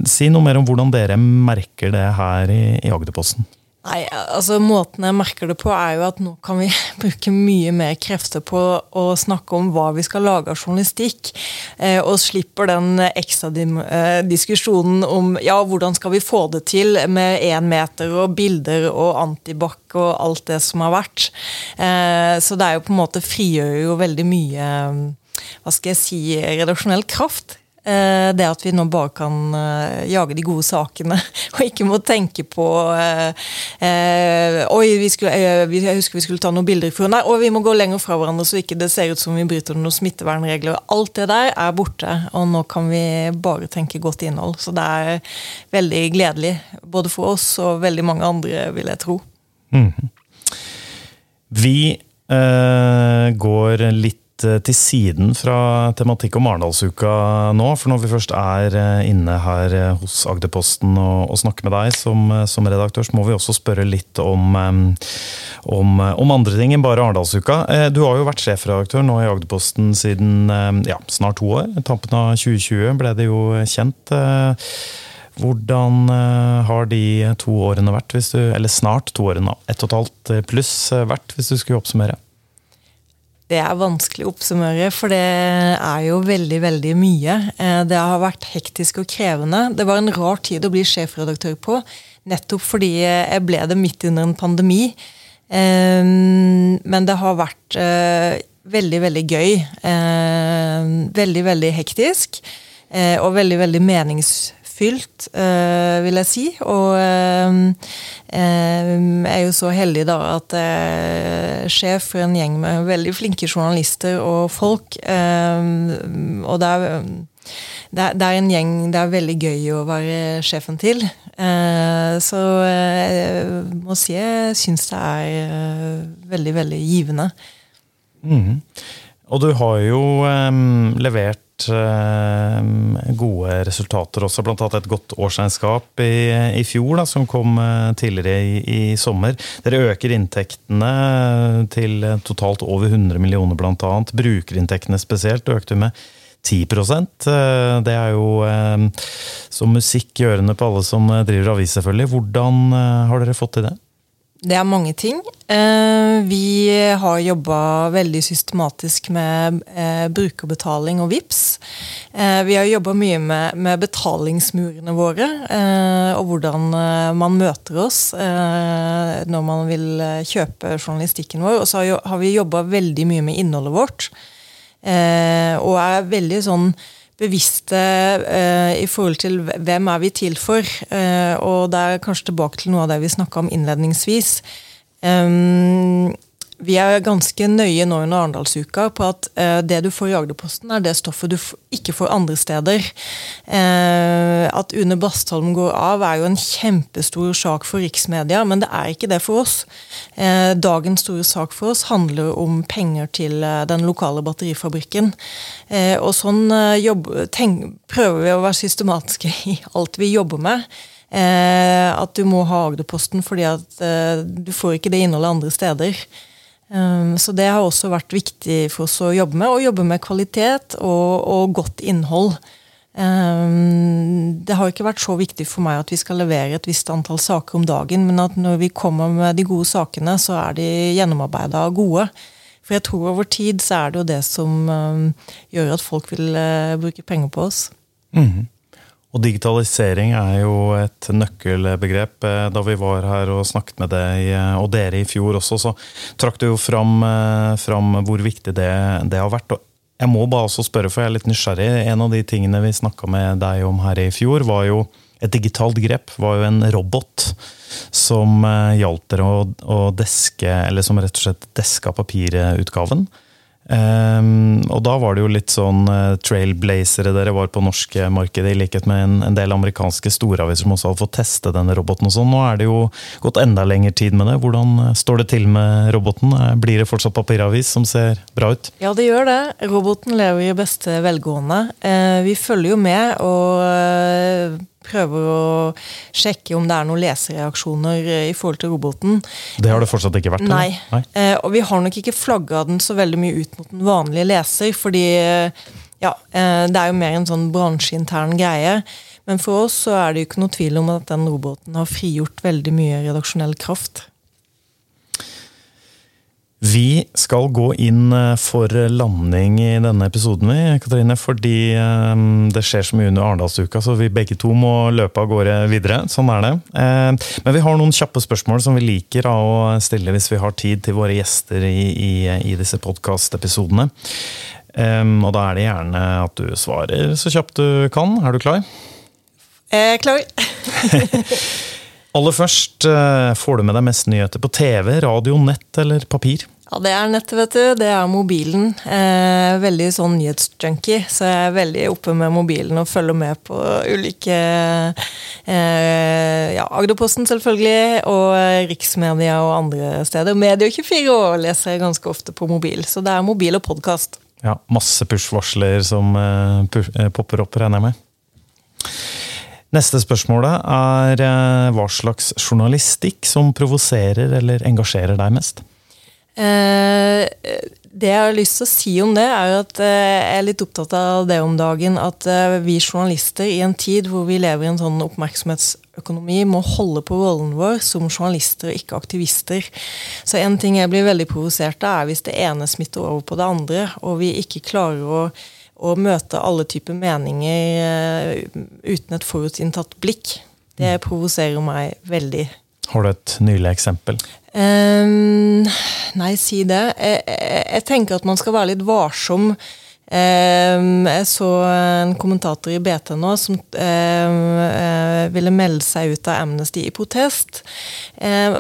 si 0.04 0.28
noe 0.28 0.44
mer 0.44 0.60
om 0.60 0.66
hvordan 0.68 0.92
dere 0.92 1.16
merker 1.16 1.94
det 1.94 2.04
her 2.18 2.52
i 2.52 2.92
Agderposten. 2.92 3.48
Nei, 3.88 4.02
altså 4.12 4.58
Måten 4.60 5.06
jeg 5.08 5.16
merker 5.16 5.48
det 5.48 5.56
på, 5.62 5.72
er 5.72 5.96
jo 5.96 6.06
at 6.08 6.20
nå 6.24 6.34
kan 6.44 6.60
vi 6.60 6.68
bruke 7.02 7.32
mye 7.32 7.72
mer 7.76 7.96
krefter 8.02 8.44
på 8.44 8.62
å 8.84 9.06
snakke 9.20 9.56
om 9.56 9.70
hva 9.76 9.90
vi 9.96 10.04
skal 10.06 10.26
lage 10.28 10.52
av 10.52 10.60
journalistikk, 10.60 11.32
eh, 11.78 12.00
og 12.02 12.20
slipper 12.22 12.68
den 12.72 13.00
ekstra 13.08 13.52
eh, 13.54 14.22
diskusjonen 14.28 15.06
om 15.08 15.36
ja, 15.44 15.60
hvordan 15.64 15.96
skal 15.98 16.14
vi 16.18 16.24
få 16.24 16.48
det 16.54 16.66
til 16.74 17.00
med 17.08 17.44
én 17.46 17.70
meter 17.70 18.12
og 18.24 18.36
bilder 18.38 18.90
og 18.92 19.22
antibac 19.22 19.96
og 19.96 20.10
alt 20.16 20.48
det 20.52 20.60
som 20.64 20.84
har 20.84 20.96
vært. 20.98 21.30
Eh, 21.80 22.36
så 22.44 22.60
det 22.60 22.68
er 22.68 22.78
jo 22.78 22.84
på 22.88 22.94
en 22.96 23.02
måte 23.02 23.24
frigjør 23.24 23.78
jo 23.86 24.02
veldig 24.02 24.28
mye 24.28 24.68
hva 25.64 25.72
skal 25.72 25.94
jeg 25.94 26.00
si, 26.02 26.20
redaksjonell 26.42 27.06
kraft 27.08 27.60
det 27.88 28.48
at 28.48 28.66
vi 28.66 28.74
nå 28.76 28.84
bare 28.92 29.12
kan 29.16 29.56
eh, 29.56 30.08
jage 30.12 30.36
de 30.38 30.44
gode 30.46 30.66
sakene, 30.68 31.18
og 31.56 31.62
ikke 31.64 31.88
må 31.88 32.02
tenke 32.04 32.44
på 32.48 32.68
Oi, 33.78 34.88
vi 35.00 35.08
skulle, 35.12 35.32
jeg 35.34 35.96
husker 35.96 36.18
vi 36.18 36.24
skulle 36.26 36.42
ta 36.42 36.50
noen 36.54 36.68
bilder 36.68 36.92
for 36.94 37.10
Nei, 37.12 37.22
og 37.24 37.40
vi 37.42 37.52
må 37.54 37.62
gå 37.64 37.74
lenger 37.78 38.02
fra 38.02 38.18
hverandre 38.20 38.46
så 38.48 38.60
ikke 38.60 38.78
det 38.80 38.90
ser 38.92 39.14
ut 39.14 39.22
som 39.22 39.38
vi 39.38 39.46
bryter 39.48 39.78
noen 39.78 39.94
smittevernregler. 39.94 40.80
Alt 40.94 41.16
det 41.20 41.30
der 41.32 41.52
er 41.54 41.76
borte, 41.78 42.12
og 42.36 42.48
nå 42.52 42.64
kan 42.70 42.90
vi 42.92 43.02
bare 43.34 43.70
tenke 43.72 44.02
godt 44.04 44.26
innhold. 44.28 44.58
Så 44.62 44.74
det 44.76 44.84
er 44.84 45.34
veldig 45.76 46.04
gledelig, 46.16 46.54
både 46.84 47.12
for 47.14 47.36
oss 47.36 47.48
og 47.64 47.82
veldig 47.86 48.06
mange 48.08 48.28
andre, 48.28 48.70
vil 48.76 48.92
jeg 48.92 49.04
tro. 49.04 49.20
Mm. 49.76 49.92
Vi 51.50 51.80
øh, 52.32 53.28
går 53.48 53.88
litt 53.96 54.22
Eh, 54.46 54.60
til 54.62 54.76
siden 54.78 55.32
fra 55.34 55.90
tematikk 55.98 56.36
om 56.38 56.50
Arendalsuka 56.52 57.14
nå. 57.58 57.72
For 57.80 57.90
når 57.90 58.04
vi 58.04 58.12
først 58.12 58.34
er 58.38 58.76
eh, 58.78 59.08
inne 59.10 59.38
her 59.42 59.74
eh, 59.74 59.96
hos 59.98 60.20
Agderposten 60.30 60.94
og, 60.94 61.32
og 61.34 61.40
snakker 61.42 61.66
med 61.66 61.74
deg 61.74 61.96
som, 61.98 62.30
som, 62.50 62.70
redaktør, 62.70 63.08
så 63.08 63.18
må 63.18 63.26
vi 63.26 63.34
også 63.34 63.56
spørre 63.58 63.88
litt 63.88 64.22
om, 64.22 64.60
om, 65.66 66.04
om 66.04 66.36
andre 66.36 66.54
ting 66.60 66.76
enn 66.76 66.86
bare 66.86 67.02
Arendalsuka. 67.02 67.64
Du 67.94 68.04
har 68.06 68.20
jo 68.20 68.28
vært 68.28 68.44
sjefredaktør 68.44 69.06
nå 69.06 69.18
i 69.24 69.30
Agderposten 69.30 69.94
siden 69.98 70.52
ja, 70.86 71.00
snart 71.12 71.40
to 71.42 71.50
år. 71.58 71.72
Tampen 71.88 72.14
av 72.18 72.36
2020 72.38 72.98
ble 73.00 73.16
det 73.18 73.30
jo 73.30 73.42
kjent. 73.70 74.14
Hvordan 75.38 76.10
har 76.68 76.90
de 76.90 77.02
to 77.42 77.56
årene 77.70 77.94
vært, 77.94 78.18
du, 78.18 78.40
eller 78.52 78.72
snart 78.74 79.14
to 79.18 79.30
årene, 79.32 79.56
ett 79.70 79.82
og 79.82 79.90
et 79.90 79.98
halvt 80.00 80.34
pluss, 80.50 80.74
vært, 81.10 81.38
hvis 81.38 81.54
du 81.54 81.60
skulle 81.62 81.82
oppsummere? 81.82 82.18
Det 83.48 83.60
er 83.64 83.78
vanskelig 83.80 84.26
å 84.28 84.32
oppsummere, 84.34 84.90
for 84.92 85.12
det 85.12 85.22
er 85.24 86.02
jo 86.10 86.18
veldig, 86.28 86.58
veldig 86.66 86.92
mye. 87.00 87.36
Eh, 87.56 87.84
det 87.88 87.96
har 87.96 88.20
vært 88.20 88.44
hektisk 88.52 89.00
og 89.00 89.08
krevende. 89.08 89.70
Det 89.72 89.86
var 89.88 90.02
en 90.02 90.12
rar 90.12 90.42
tid 90.44 90.68
å 90.68 90.72
bli 90.74 90.84
sjefredaktør 90.84 91.56
på, 91.56 91.80
nettopp 92.28 92.66
fordi 92.66 92.92
jeg 93.06 93.46
ble 93.48 93.62
det 93.72 93.80
midt 93.80 94.04
under 94.10 94.28
en 94.28 94.36
pandemi. 94.36 94.92
Eh, 95.48 96.04
men 96.04 97.08
det 97.08 97.16
har 97.22 97.40
vært 97.40 97.80
eh, 97.80 98.44
veldig, 98.68 99.02
veldig 99.08 99.26
gøy. 99.32 99.56
Veldig, 101.16 101.44
veldig 101.48 101.72
hektisk. 101.80 102.42
Og 103.24 103.34
veldig, 103.36 103.58
veldig 103.60 103.80
meningsfullt 103.84 104.57
fylt, 104.78 105.28
uh, 105.34 106.04
vil 106.06 106.20
jeg 106.22 106.30
si. 106.30 106.46
Og 106.66 106.98
uh, 106.98 107.94
jeg 108.32 109.32
er 109.32 109.42
jo 109.46 109.56
så 109.56 109.72
heldig 109.74 110.06
da 110.10 110.18
at 110.36 110.58
jeg 110.58 111.64
er 111.64 111.72
sjef 111.72 112.12
for 112.14 112.26
en 112.26 112.36
gjeng 112.38 112.60
med 112.62 112.88
veldig 112.88 113.16
flinke 113.16 113.50
journalister 113.50 114.20
og 114.22 114.52
folk. 114.52 115.00
og 115.08 116.60
det 116.60 116.68
er, 116.68 117.08
det 117.92 118.28
er 118.28 118.36
en 118.36 118.52
gjeng 118.52 118.74
det 118.92 119.00
er 119.00 119.14
veldig 119.14 119.38
gøy 119.40 119.72
å 119.78 119.86
være 119.88 120.44
sjefen 120.44 120.78
til. 120.82 121.06
så 122.28 122.42
jeg 122.68 123.46
må 123.80 123.96
si 123.96 124.18
jeg 124.18 124.58
syns 124.60 124.90
det 124.92 125.00
er 125.00 126.06
veldig, 126.36 126.56
veldig 126.60 126.82
givende. 126.84 127.30
Mm. 128.28 128.62
Og 129.28 129.44
du 129.44 129.52
har 129.60 129.82
jo 129.84 130.02
um, 130.28 130.96
levert 131.00 131.47
Eh, 131.66 133.14
gode 133.18 133.56
resultater 133.66 134.26
også, 134.28 134.44
bl.a. 134.46 134.68
et 134.78 134.90
godt 134.90 135.16
årsregnskap 135.18 136.04
i, 136.04 136.30
i 136.60 136.64
fjor, 136.68 137.00
da, 137.00 137.06
som 137.10 137.26
kom 137.30 137.58
eh, 137.62 137.94
tidligere 137.98 138.44
i, 138.46 138.60
i, 138.62 138.82
sommer. 139.00 139.34
Dere 139.66 139.88
øker 139.92 140.14
inntektene 140.14 141.66
til 141.74 142.06
totalt 142.28 142.62
over 142.62 142.92
100 142.92 143.18
millioner, 143.24 143.58
bl.a. 143.58 143.96
Brukerinntektene 144.14 145.02
spesielt 145.02 145.50
økte 145.50 145.80
med 145.80 145.98
10 146.46 146.62
eh, 146.62 147.82
Det 147.84 147.98
er 147.98 148.14
jo 148.14 148.46
som 149.50 149.74
musikk 149.74 150.22
i 150.22 150.30
ørene 150.30 150.54
på 150.56 150.70
alle 150.70 150.86
som 150.86 151.10
driver 151.10 151.56
avis, 151.56 151.74
selvfølgelig. 151.74 152.12
Hvordan 152.14 152.64
har 153.10 153.26
dere 153.26 153.38
fått 153.38 153.58
til 153.58 153.70
det? 153.72 153.76
Det 154.38 154.54
er 154.54 154.66
mange 154.68 154.92
ting. 154.94 155.18
Eh, 155.50 156.22
vi 156.30 156.70
har 157.02 157.20
jobba 157.24 157.90
veldig 157.90 158.20
systematisk 158.22 159.10
med 159.16 159.64
eh, 159.74 160.06
brukerbetaling 160.14 161.00
og 161.02 161.10
VIPS. 161.10 161.40
Eh, 162.14 162.42
vi 162.46 162.58
har 162.60 162.68
jobba 162.70 162.94
mye 162.94 163.18
med, 163.24 163.80
betalingsmurene 163.82 164.94
våre, 164.94 165.28
og 166.18 166.30
hvordan 166.30 166.70
man 167.18 167.38
møter 167.38 167.78
oss 167.82 168.00
når 168.18 169.44
man 169.46 169.68
vil 169.70 170.02
kjøpe 170.26 170.76
journalistikken 170.78 171.44
vår. 171.46 171.62
Og 171.62 171.68
så 171.70 171.84
har 171.98 172.22
vi 172.22 172.34
jobba 172.36 172.64
veldig 172.68 173.06
mye 173.10 173.26
med 173.26 173.40
innholdet 173.42 173.74
vårt, 173.76 174.10
og 174.88 175.78
er 175.82 176.10
veldig 176.10 176.42
sånn 176.46 176.72
bevisste 177.18 177.78
eh, 177.78 178.78
i 178.84 178.88
forhold 178.90 179.18
til 179.24 179.40
hvem 179.42 179.90
er 179.90 180.02
vi 180.04 180.10
til 180.14 180.38
for. 180.38 180.62
Eh, 180.94 181.36
og 181.42 181.72
det 181.74 181.80
er 181.80 182.04
kanskje 182.04 182.30
tilbake 182.32 182.62
til 182.62 182.74
noe 182.74 182.86
av 182.86 182.94
det 182.94 183.02
vi 183.02 183.14
snakka 183.14 183.46
om 183.46 183.52
innledningsvis. 183.54 184.42
Um, 185.02 186.14
vi 186.66 186.74
er 186.82 187.04
ganske 187.06 187.48
nøye 187.52 187.86
nå 187.86 188.00
under 188.08 188.24
Arendalsuka 188.24 188.88
på 188.98 189.06
at 189.06 189.28
eh, 189.38 189.60
det 189.66 189.84
du 189.86 189.92
får 189.94 190.10
i 190.10 190.16
Agderposten, 190.18 190.72
er 190.74 190.82
det 190.82 190.96
stoffet 190.98 191.30
du 191.30 191.38
ikke 191.74 191.94
får 191.94 192.10
andre 192.14 192.38
steder. 192.40 192.86
Eh, 193.46 194.46
at 194.50 194.74
Une 194.74 194.98
Bastholm 194.98 195.52
går 195.54 195.70
av, 195.78 196.02
er 196.02 196.22
jo 196.22 196.30
en 196.32 196.40
kjempestor 196.42 197.36
sak 197.38 197.68
for 197.68 197.84
riksmedia, 197.84 198.42
men 198.48 198.64
det 198.64 198.72
er 198.74 198.94
ikke 198.94 199.10
det 199.12 199.20
for 199.22 199.44
oss. 199.44 199.58
Eh, 200.16 200.56
dagens 200.58 201.06
store 201.06 201.26
sak 201.28 201.54
for 201.54 201.76
oss 201.76 201.86
handler 201.92 202.34
om 202.34 202.64
penger 202.66 203.12
til 203.14 203.46
den 203.70 203.86
lokale 203.86 204.24
batterifabrikken. 204.26 205.14
og 206.02 206.14
sånn 206.16 206.48
jobb, 206.80 207.10
tenk, 207.32 207.78
prøver 207.92 208.24
vi 208.24 208.32
å 208.34 208.42
være 208.42 208.58
systematiske 208.58 209.34
i 209.54 209.58
alt 209.78 210.00
vi 210.00 210.14
jobber 210.14 210.42
med. 210.42 210.66
at 211.10 212.16
du 212.16 212.26
må 212.26 212.44
ha 212.44 212.66
Agderposten 212.68 213.22
fordi 213.24 213.46
at 213.48 213.78
du 214.26 214.52
får 214.52 214.78
ikke 214.78 214.92
det 214.92 215.06
innholdet 215.06 215.30
andre 215.30 215.52
steder. 215.52 215.96
Um, 216.68 217.16
så 217.18 217.32
det 217.32 217.48
har 217.48 217.64
også 217.64 217.92
vært 217.94 218.12
viktig 218.12 218.68
for 218.74 218.88
oss 218.88 219.00
å 219.04 219.14
jobbe 219.16 219.40
med. 219.40 219.48
Å 219.48 219.66
jobbe 219.70 219.86
med 219.88 220.04
kvalitet 220.04 220.76
og, 220.82 221.12
og 221.24 221.54
godt 221.62 221.84
innhold. 221.86 222.36
Um, 222.98 224.40
det 224.44 224.58
har 224.58 224.72
ikke 224.72 224.88
vært 224.88 225.04
så 225.04 225.14
viktig 225.20 225.46
for 225.48 225.64
meg 225.68 225.84
at 225.84 225.94
vi 225.94 226.00
skal 226.02 226.18
levere 226.24 226.58
et 226.58 226.68
visst 226.68 226.90
antall 226.90 227.22
saker 227.22 227.60
om 227.60 227.68
dagen, 227.68 228.08
men 228.10 228.20
at 228.24 228.36
når 228.42 228.58
vi 228.64 228.74
kommer 228.74 229.14
med 229.14 229.38
de 229.38 229.46
gode 229.48 229.70
sakene, 229.70 230.18
så 230.20 230.40
er 230.42 230.58
de 230.58 230.68
gjennomarbeida 230.98 231.68
og 231.70 231.78
gode. 231.78 232.08
For 232.66 232.76
jeg 232.76 232.84
tror 232.90 233.14
over 233.14 233.28
tid 233.32 233.62
så 233.64 233.86
er 233.86 233.94
det 233.94 234.02
jo 234.02 234.08
det 234.10 234.22
som 234.28 234.68
um, 234.68 235.04
gjør 235.56 235.76
at 235.78 235.86
folk 235.86 236.10
vil 236.12 236.34
uh, 236.36 236.76
bruke 236.82 237.06
penger 237.06 237.32
på 237.32 237.48
oss. 237.48 237.68
Mm 238.12 238.28
-hmm. 238.28 238.46
Og 239.16 239.24
digitalisering 239.24 240.12
er 240.18 240.42
jo 240.42 240.74
et 240.76 241.08
nøkkelbegrep. 241.16 242.18
Eh, 242.28 242.48
da 242.52 242.64
vi 242.66 242.76
var 242.80 243.08
her 243.08 243.32
og 243.32 243.48
snakket 243.48 243.80
med 243.80 243.94
deg 243.94 244.28
eh, 244.34 244.60
og 244.60 244.68
dere 244.74 245.00
i 245.00 245.08
fjor 245.08 245.40
også, 245.40 245.60
så 245.64 245.74
trakk 246.20 246.40
du 246.42 246.50
jo 246.50 246.60
fram, 246.60 247.00
eh, 247.08 247.54
fram 247.62 248.02
hvor 248.08 248.24
viktig 248.24 248.52
det, 248.58 248.72
det, 249.08 249.22
har 249.22 249.32
vært. 249.32 249.56
Og 249.56 249.64
jeg 249.98 250.12
må 250.12 250.26
bare 250.30 250.50
også 250.50 250.66
spørre, 250.68 250.92
for 250.92 251.04
jeg 251.06 251.12
er 251.12 251.16
litt 251.16 251.30
nysgjerrig. 251.30 251.70
En 251.88 252.04
av 252.04 252.12
de 252.14 252.22
tingene 252.28 252.62
vi 252.66 252.76
snakka 252.76 253.10
med 253.10 253.40
deg 253.42 253.64
om 253.68 253.80
her 253.86 254.04
i 254.04 254.12
fjor, 254.14 254.46
var 254.48 254.68
jo 254.68 254.84
et 255.24 255.32
digitalt 255.34 255.80
grep. 255.82 256.12
var 256.22 256.38
jo 256.38 256.50
en 256.52 256.60
robot 256.76 257.32
som 257.96 258.44
hjalp 258.78 259.08
dere 259.10 259.26
å, 259.26 259.40
å 259.66 259.80
deske, 259.96 260.52
eller 260.68 260.86
som 260.86 261.00
rett 261.02 261.16
og 261.16 261.24
slett 261.24 261.48
deska 261.58 261.96
papirutgaven. 261.96 263.08
Um, 263.68 264.62
og 264.72 264.80
da 264.86 264.94
var 265.02 265.16
det 265.16 265.24
jo 265.26 265.32
litt 265.32 265.52
sånn 265.52 265.82
uh, 265.92 266.16
trailblazere 266.24 267.12
dere 267.16 267.34
var 267.36 267.50
på 267.52 267.64
norske 267.64 268.08
markedet, 268.14 268.54
i 268.54 268.60
likhet 268.62 268.88
med 268.88 269.04
en, 269.04 269.18
en 269.28 269.36
del 269.36 269.52
amerikanske 269.52 270.12
storaviser 270.14 270.64
som 270.64 270.76
også 270.76 270.92
hadde 270.94 271.02
fått 271.02 271.16
teste 271.20 271.52
denne 271.56 271.76
roboten. 271.76 272.08
og 272.08 272.16
sånn. 272.16 272.32
Nå 272.32 272.44
er 272.48 272.62
det 272.62 272.70
jo 272.70 272.80
gått 273.24 273.42
enda 273.42 273.68
lengre 273.68 273.92
tid 273.92 274.16
med 274.16 274.32
det. 274.32 274.38
Hvordan 274.44 274.78
uh, 274.86 274.94
står 274.96 275.24
det 275.24 275.28
til 275.36 275.50
med 275.52 275.92
roboten? 275.96 276.32
Uh, 276.32 276.54
blir 276.56 276.80
det 276.80 276.88
fortsatt 276.88 277.16
papiravis 277.18 277.74
som 277.76 277.88
ser 277.88 278.24
bra 278.38 278.54
ut? 278.56 278.72
Ja, 278.84 278.94
det 278.96 279.10
gjør 279.10 279.28
det. 279.28 279.42
Roboten 279.68 280.16
lever 280.20 280.48
i 280.48 280.56
beste 280.58 281.02
velgående. 281.04 281.60
vi 282.24 282.34
følger 282.40 282.72
jo 282.72 282.78
med 282.80 283.20
og 283.24 284.64
prøver 284.88 285.28
å 285.32 285.42
sjekke 286.16 286.56
om 286.58 286.68
det 286.70 286.78
er 286.78 286.88
noen 286.90 287.04
lesereaksjoner 287.04 288.12
i 288.28 288.36
forhold 288.38 288.62
til 288.64 288.74
roboten. 288.74 289.20
Det 289.62 289.72
har 289.72 289.84
det 289.84 289.90
fortsatt 289.92 290.18
ikke 290.20 290.34
vært? 290.38 290.48
Nei. 290.50 290.70
Nei. 290.94 291.04
Eh, 291.14 291.36
og 291.42 291.54
vi 291.56 291.66
har 291.68 291.84
nok 291.84 292.00
ikke 292.02 292.16
flagga 292.16 292.64
den 292.70 292.82
så 292.84 292.98
veldig 292.98 293.20
mye 293.22 293.44
ut 293.44 293.60
mot 293.60 293.74
den 293.74 293.86
vanlige 293.88 294.30
leser, 294.32 294.74
fordi 294.78 295.06
ja, 296.04 296.14
eh, 296.32 296.66
det 296.70 296.82
er 296.82 296.92
jo 296.92 296.98
mer 297.00 297.18
en 297.18 297.30
sånn 297.30 297.48
bransjeintern 297.54 298.38
greie. 298.40 298.82
Men 299.28 299.42
for 299.44 299.66
oss 299.66 299.76
så 299.88 299.96
er 299.98 300.14
det 300.14 300.22
jo 300.22 300.30
ikke 300.30 300.44
noe 300.44 300.54
tvil 300.56 300.80
om 300.80 300.92
at 300.94 301.10
den 301.10 301.26
roboten 301.28 301.76
har 301.76 301.90
frigjort 301.90 302.44
veldig 302.46 302.74
mye 302.76 303.02
redaksjonell 303.10 303.58
kraft. 303.60 304.06
Vi 306.60 307.04
skal 307.14 307.52
gå 307.54 307.68
inn 307.86 308.10
eh, 308.14 308.34
for 308.42 308.72
landing 308.90 309.60
i 309.62 309.76
denne 309.78 310.08
episoden, 310.10 310.50
Katrine, 310.82 311.14
fordi 311.20 311.76
eh, 311.78 312.24
det 312.54 312.64
skjer 312.66 312.88
så 312.88 312.98
mye 312.98 313.12
under 313.12 313.28
Arendalsuka, 313.28 313.82
så 313.84 313.94
vi 314.00 314.10
begge 314.14 314.40
to 314.42 314.56
må 314.58 314.90
løpe 314.90 315.22
av 315.22 315.30
gårde 315.30 315.60
videre. 315.70 316.00
Sånn 316.10 316.32
er 316.34 316.42
det. 316.48 316.54
Eh, 316.82 317.30
men 317.46 317.58
vi 317.60 317.62
har 317.62 317.78
noen 317.78 317.94
kjappe 317.94 318.24
spørsmål 318.26 318.64
som 318.66 318.80
vi 318.80 318.88
liker 318.88 319.30
å 319.30 319.78
stille 319.86 320.16
hvis 320.16 320.32
vi 320.34 320.42
har 320.42 320.58
tid 320.58 320.82
til 320.88 320.98
våre 320.98 321.20
gjester 321.20 321.62
i, 321.62 321.92
i, 321.94 322.12
i 322.50 322.58
disse 322.58 322.82
podkastepisodene. 322.82 323.90
Um, 324.78 325.24
og 325.26 325.32
da 325.34 325.48
er 325.48 325.58
det 325.58 325.64
gjerne 325.64 326.02
at 326.22 326.38
du 326.38 326.52
svarer 326.60 327.16
så 327.18 327.32
kjapt 327.34 327.58
du 327.58 327.88
kan. 327.94 328.20
Er 328.22 328.34
du 328.36 328.42
klar? 328.42 328.62
Jeg 329.74 329.96
er 329.96 330.02
klar. 330.02 330.22
Aller 332.18 332.34
først, 332.34 332.88
uh, 332.90 333.36
får 333.38 333.60
du 333.60 333.68
med 333.68 333.76
deg 333.78 333.84
mest 333.86 334.08
nyheter 334.10 334.42
på 334.42 334.50
TV, 334.50 334.96
radio, 335.04 335.38
nett 335.38 335.82
eller 335.84 336.08
papir? 336.10 336.48
Ja, 336.68 336.80
det 336.84 336.92
er 336.92 337.12
nettet, 337.12 337.38
vet 337.38 337.54
du. 337.56 337.76
Det 337.80 337.88
er 337.88 338.10
mobilen. 338.12 338.74
Eh, 338.84 339.54
veldig 339.64 339.86
sånn 339.96 340.18
nyhetsjunkie, 340.20 341.06
så 341.08 341.24
jeg 341.24 341.46
er 341.46 341.54
veldig 341.56 341.86
oppe 341.94 342.12
med 342.18 342.34
mobilen 342.36 342.82
og 342.82 342.90
følger 342.92 343.16
med 343.16 343.40
på 343.48 343.56
ulike 343.88 344.36
eh, 344.36 345.62
Ja, 346.58 346.66
Agderposten 346.68 347.24
selvfølgelig, 347.30 348.04
og 348.12 348.36
riksmedia 348.74 349.40
og 349.46 349.54
andre 349.62 350.04
steder. 350.10 350.36
Medio24 350.36 351.08
år 351.14 351.40
leser 351.46 351.78
jeg 351.78 351.86
ganske 351.86 352.12
ofte 352.12 352.36
på 352.36 352.50
mobil, 352.52 352.84
så 352.84 353.00
det 353.06 353.16
er 353.16 353.24
mobil 353.24 353.56
og 353.56 353.64
podkast. 353.64 354.20
Ja, 354.44 354.58
masse 354.70 355.08
push-varsler 355.10 355.80
som 355.88 356.12
eh, 356.20 356.84
eh, 357.00 357.08
popper 357.16 357.46
opp, 357.46 357.56
regner 357.58 357.80
jeg 357.80 357.88
med. 357.88 358.04
Neste 359.78 360.00
spørsmålet 360.02 360.62
er 360.74 361.22
eh, 361.22 361.72
hva 361.76 361.86
slags 361.92 362.32
journalistikk 362.42 363.28
som 363.30 363.52
provoserer 363.54 364.32
eller 364.40 364.64
engasjerer 364.66 365.20
deg 365.20 365.36
mest? 365.36 365.62
Eh, 366.38 367.28
det 367.98 368.10
jeg 368.12 368.22
har 368.22 368.36
lyst 368.36 368.60
til 368.60 368.66
å 368.66 368.70
si 368.70 368.94
om 369.02 369.14
det, 369.18 369.26
er 369.26 369.56
at 369.58 369.80
eh, 369.82 369.90
jeg 369.90 370.38
er 370.38 370.46
litt 370.46 370.62
opptatt 370.62 370.94
av 370.98 371.28
det 371.30 371.40
om 371.42 371.56
dagen. 371.58 371.98
At 372.02 372.28
eh, 372.30 372.60
vi 372.62 372.78
journalister 372.78 373.50
i 373.50 373.60
en 373.66 373.74
tid 373.78 374.10
hvor 374.12 374.28
vi 374.30 374.38
lever 374.42 374.68
i 374.68 374.72
en 374.72 374.80
sånn 374.82 375.02
oppmerksomhetsøkonomi, 375.06 376.44
må 376.50 376.62
holde 376.66 377.02
på 377.06 377.18
rollen 377.22 377.56
vår 377.58 377.82
som 377.86 378.06
journalister 378.10 378.72
og 378.72 378.78
ikke 378.82 378.98
aktivister. 378.98 379.70
Så 380.24 380.38
en 380.42 380.60
ting 380.62 380.78
jeg 380.78 380.94
blir 380.94 381.08
veldig 381.10 381.30
provosert 381.30 381.82
av, 381.82 382.04
er 382.04 382.12
hvis 382.12 382.26
det 382.28 382.38
ene 382.38 382.70
smitter 382.70 383.06
over 383.06 383.26
på 383.26 383.40
det 383.40 383.48
andre, 383.48 383.86
og 384.06 384.22
vi 384.22 384.34
ikke 384.44 384.66
klarer 384.70 385.06
å, 385.06 385.24
å 385.78 385.94
møte 386.00 386.42
alle 386.42 386.66
typer 386.70 386.98
meninger 386.98 388.44
uten 388.84 389.18
et 389.18 389.26
forutinntatt 389.26 389.98
blikk. 390.04 390.38
Det 390.78 390.98
provoserer 391.06 391.62
meg 391.64 391.98
veldig. 392.10 392.46
Har 392.92 393.04
du 393.04 393.10
et 393.10 393.36
nylig 393.44 393.72
eksempel? 393.74 394.20
Um, 394.54 395.66
nei, 396.18 396.32
si 396.40 396.64
det. 396.68 396.84
Jeg, 396.96 397.24
jeg, 397.28 397.66
jeg, 397.66 397.86
tenker 397.90 398.18
at 398.18 398.28
man 398.30 398.40
skal 398.40 398.56
være 398.56 398.72
litt 398.72 398.86
varsom. 398.88 399.52
Um, 400.08 401.04
jeg 401.04 401.26
så 401.28 401.48
en 401.68 402.14
kommentator 402.16 402.72
i 402.72 402.80
BT 402.80 403.12
nå 403.20 403.34
som 403.40 403.58
um, 403.60 404.38
ville 405.34 405.52
melde 405.52 405.84
seg 405.84 406.14
ut 406.16 406.30
av 406.32 406.46
Amnesty 406.46 406.86
i 406.88 406.94
protest. 406.96 407.60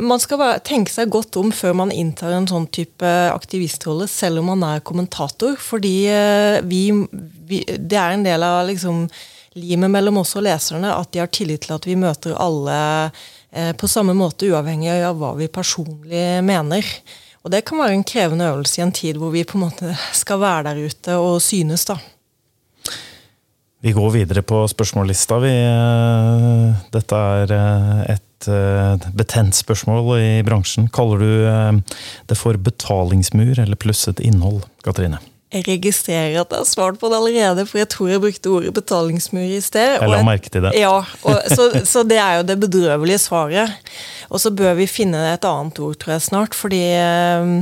man 0.04 0.20
skal 0.20 0.60
tenke 0.68 0.92
seg 0.92 1.14
godt 1.14 1.40
om 1.40 1.54
før 1.56 1.78
man 1.80 1.94
inntar 1.96 2.36
en 2.36 2.50
sånn 2.50 2.68
type 2.68 3.14
aktivistrolle, 3.32 4.10
selv 4.12 4.44
om 4.44 4.52
man 4.52 4.66
er 4.68 4.84
kommentator. 4.84 5.56
Fordi 5.56 5.96
uh, 6.12 6.60
vi, 6.68 6.84
vi, 7.48 7.64
Det 7.64 7.98
er 7.98 8.18
en 8.18 8.28
del 8.28 8.44
av 8.44 8.66
liksom, 8.68 9.06
limet 9.56 9.94
mellom 9.96 10.20
oss 10.26 10.36
og 10.36 10.46
leserne 10.50 10.92
at 10.94 11.16
de 11.16 11.24
har 11.24 11.32
tillit 11.32 11.64
til 11.66 11.78
at 11.80 11.88
vi 11.88 11.96
møter 11.96 12.36
alle 12.36 12.78
Eh, 13.52 13.74
på 13.74 13.88
samme 13.88 14.14
måte 14.14 14.50
uavhengig 14.52 14.92
av 15.08 15.18
hva 15.18 15.32
vi 15.38 15.48
personlig 15.48 16.44
mener. 16.46 16.86
Og 17.48 17.52
det 17.54 17.64
kan 17.64 17.80
være 17.80 17.96
en 17.96 18.04
krevende 18.04 18.44
øvelse 18.52 18.82
i 18.82 18.84
en 18.84 18.92
tid 18.92 19.16
hvor 19.22 19.32
vi 19.32 19.46
på 19.48 19.56
en 19.56 19.62
måte 19.64 19.94
skal 20.12 20.42
være 20.42 20.66
der 20.68 20.82
ute 20.84 21.14
og 21.16 21.38
synes, 21.40 21.86
da. 21.88 21.96
Vi 23.86 23.94
går 23.96 24.10
videre 24.12 24.44
på 24.44 24.66
spørsmållista. 24.68 25.38
Vi, 25.40 25.54
eh, 25.54 26.74
dette 26.92 27.22
er 27.38 27.54
eh, 27.56 28.18
et 28.18 28.50
betent 29.16 29.56
spørsmål 29.56 30.20
i 30.20 30.44
bransjen. 30.44 30.92
Kaller 30.92 31.24
du 31.24 31.32
det 32.28 32.38
for 32.38 32.60
betalingsmur 32.60 33.64
eller 33.64 33.80
plusset 33.80 34.20
innhold, 34.20 34.68
Katrine? 34.84 35.22
Jeg 35.48 35.64
registrerer 35.64 36.42
at 36.42 36.52
jeg 36.52 36.60
har 36.60 36.68
svart 36.68 36.98
på 37.00 37.08
det 37.08 37.16
allerede, 37.22 37.64
for 37.70 37.80
jeg 37.80 37.88
tror 37.94 38.10
jeg 38.12 38.20
brukte 38.20 38.50
ordet 38.52 38.72
betalingsmur 38.76 39.46
i 39.48 39.62
sted. 39.64 39.94
Jeg 39.96 40.12
la 40.12 40.20
merke 40.28 40.50
til 40.52 40.66
det. 40.66 40.74
Ja, 40.76 40.98
og, 41.00 41.38
så, 41.56 41.70
så, 41.88 42.02
det 42.04 42.18
er 42.20 42.42
jo 42.42 42.48
det 42.50 42.58
bedrøvelige 42.60 43.22
svaret. 43.24 43.94
Og 44.28 44.42
så 44.44 44.52
bør 44.52 44.74
vi 44.76 44.90
finne 44.92 45.22
et 45.32 45.46
annet 45.48 45.80
ord, 45.80 45.96
tror 46.02 46.18
jeg 46.18 46.26
snart. 46.26 46.58
Fordi 46.58 46.82
eh, 47.00 47.54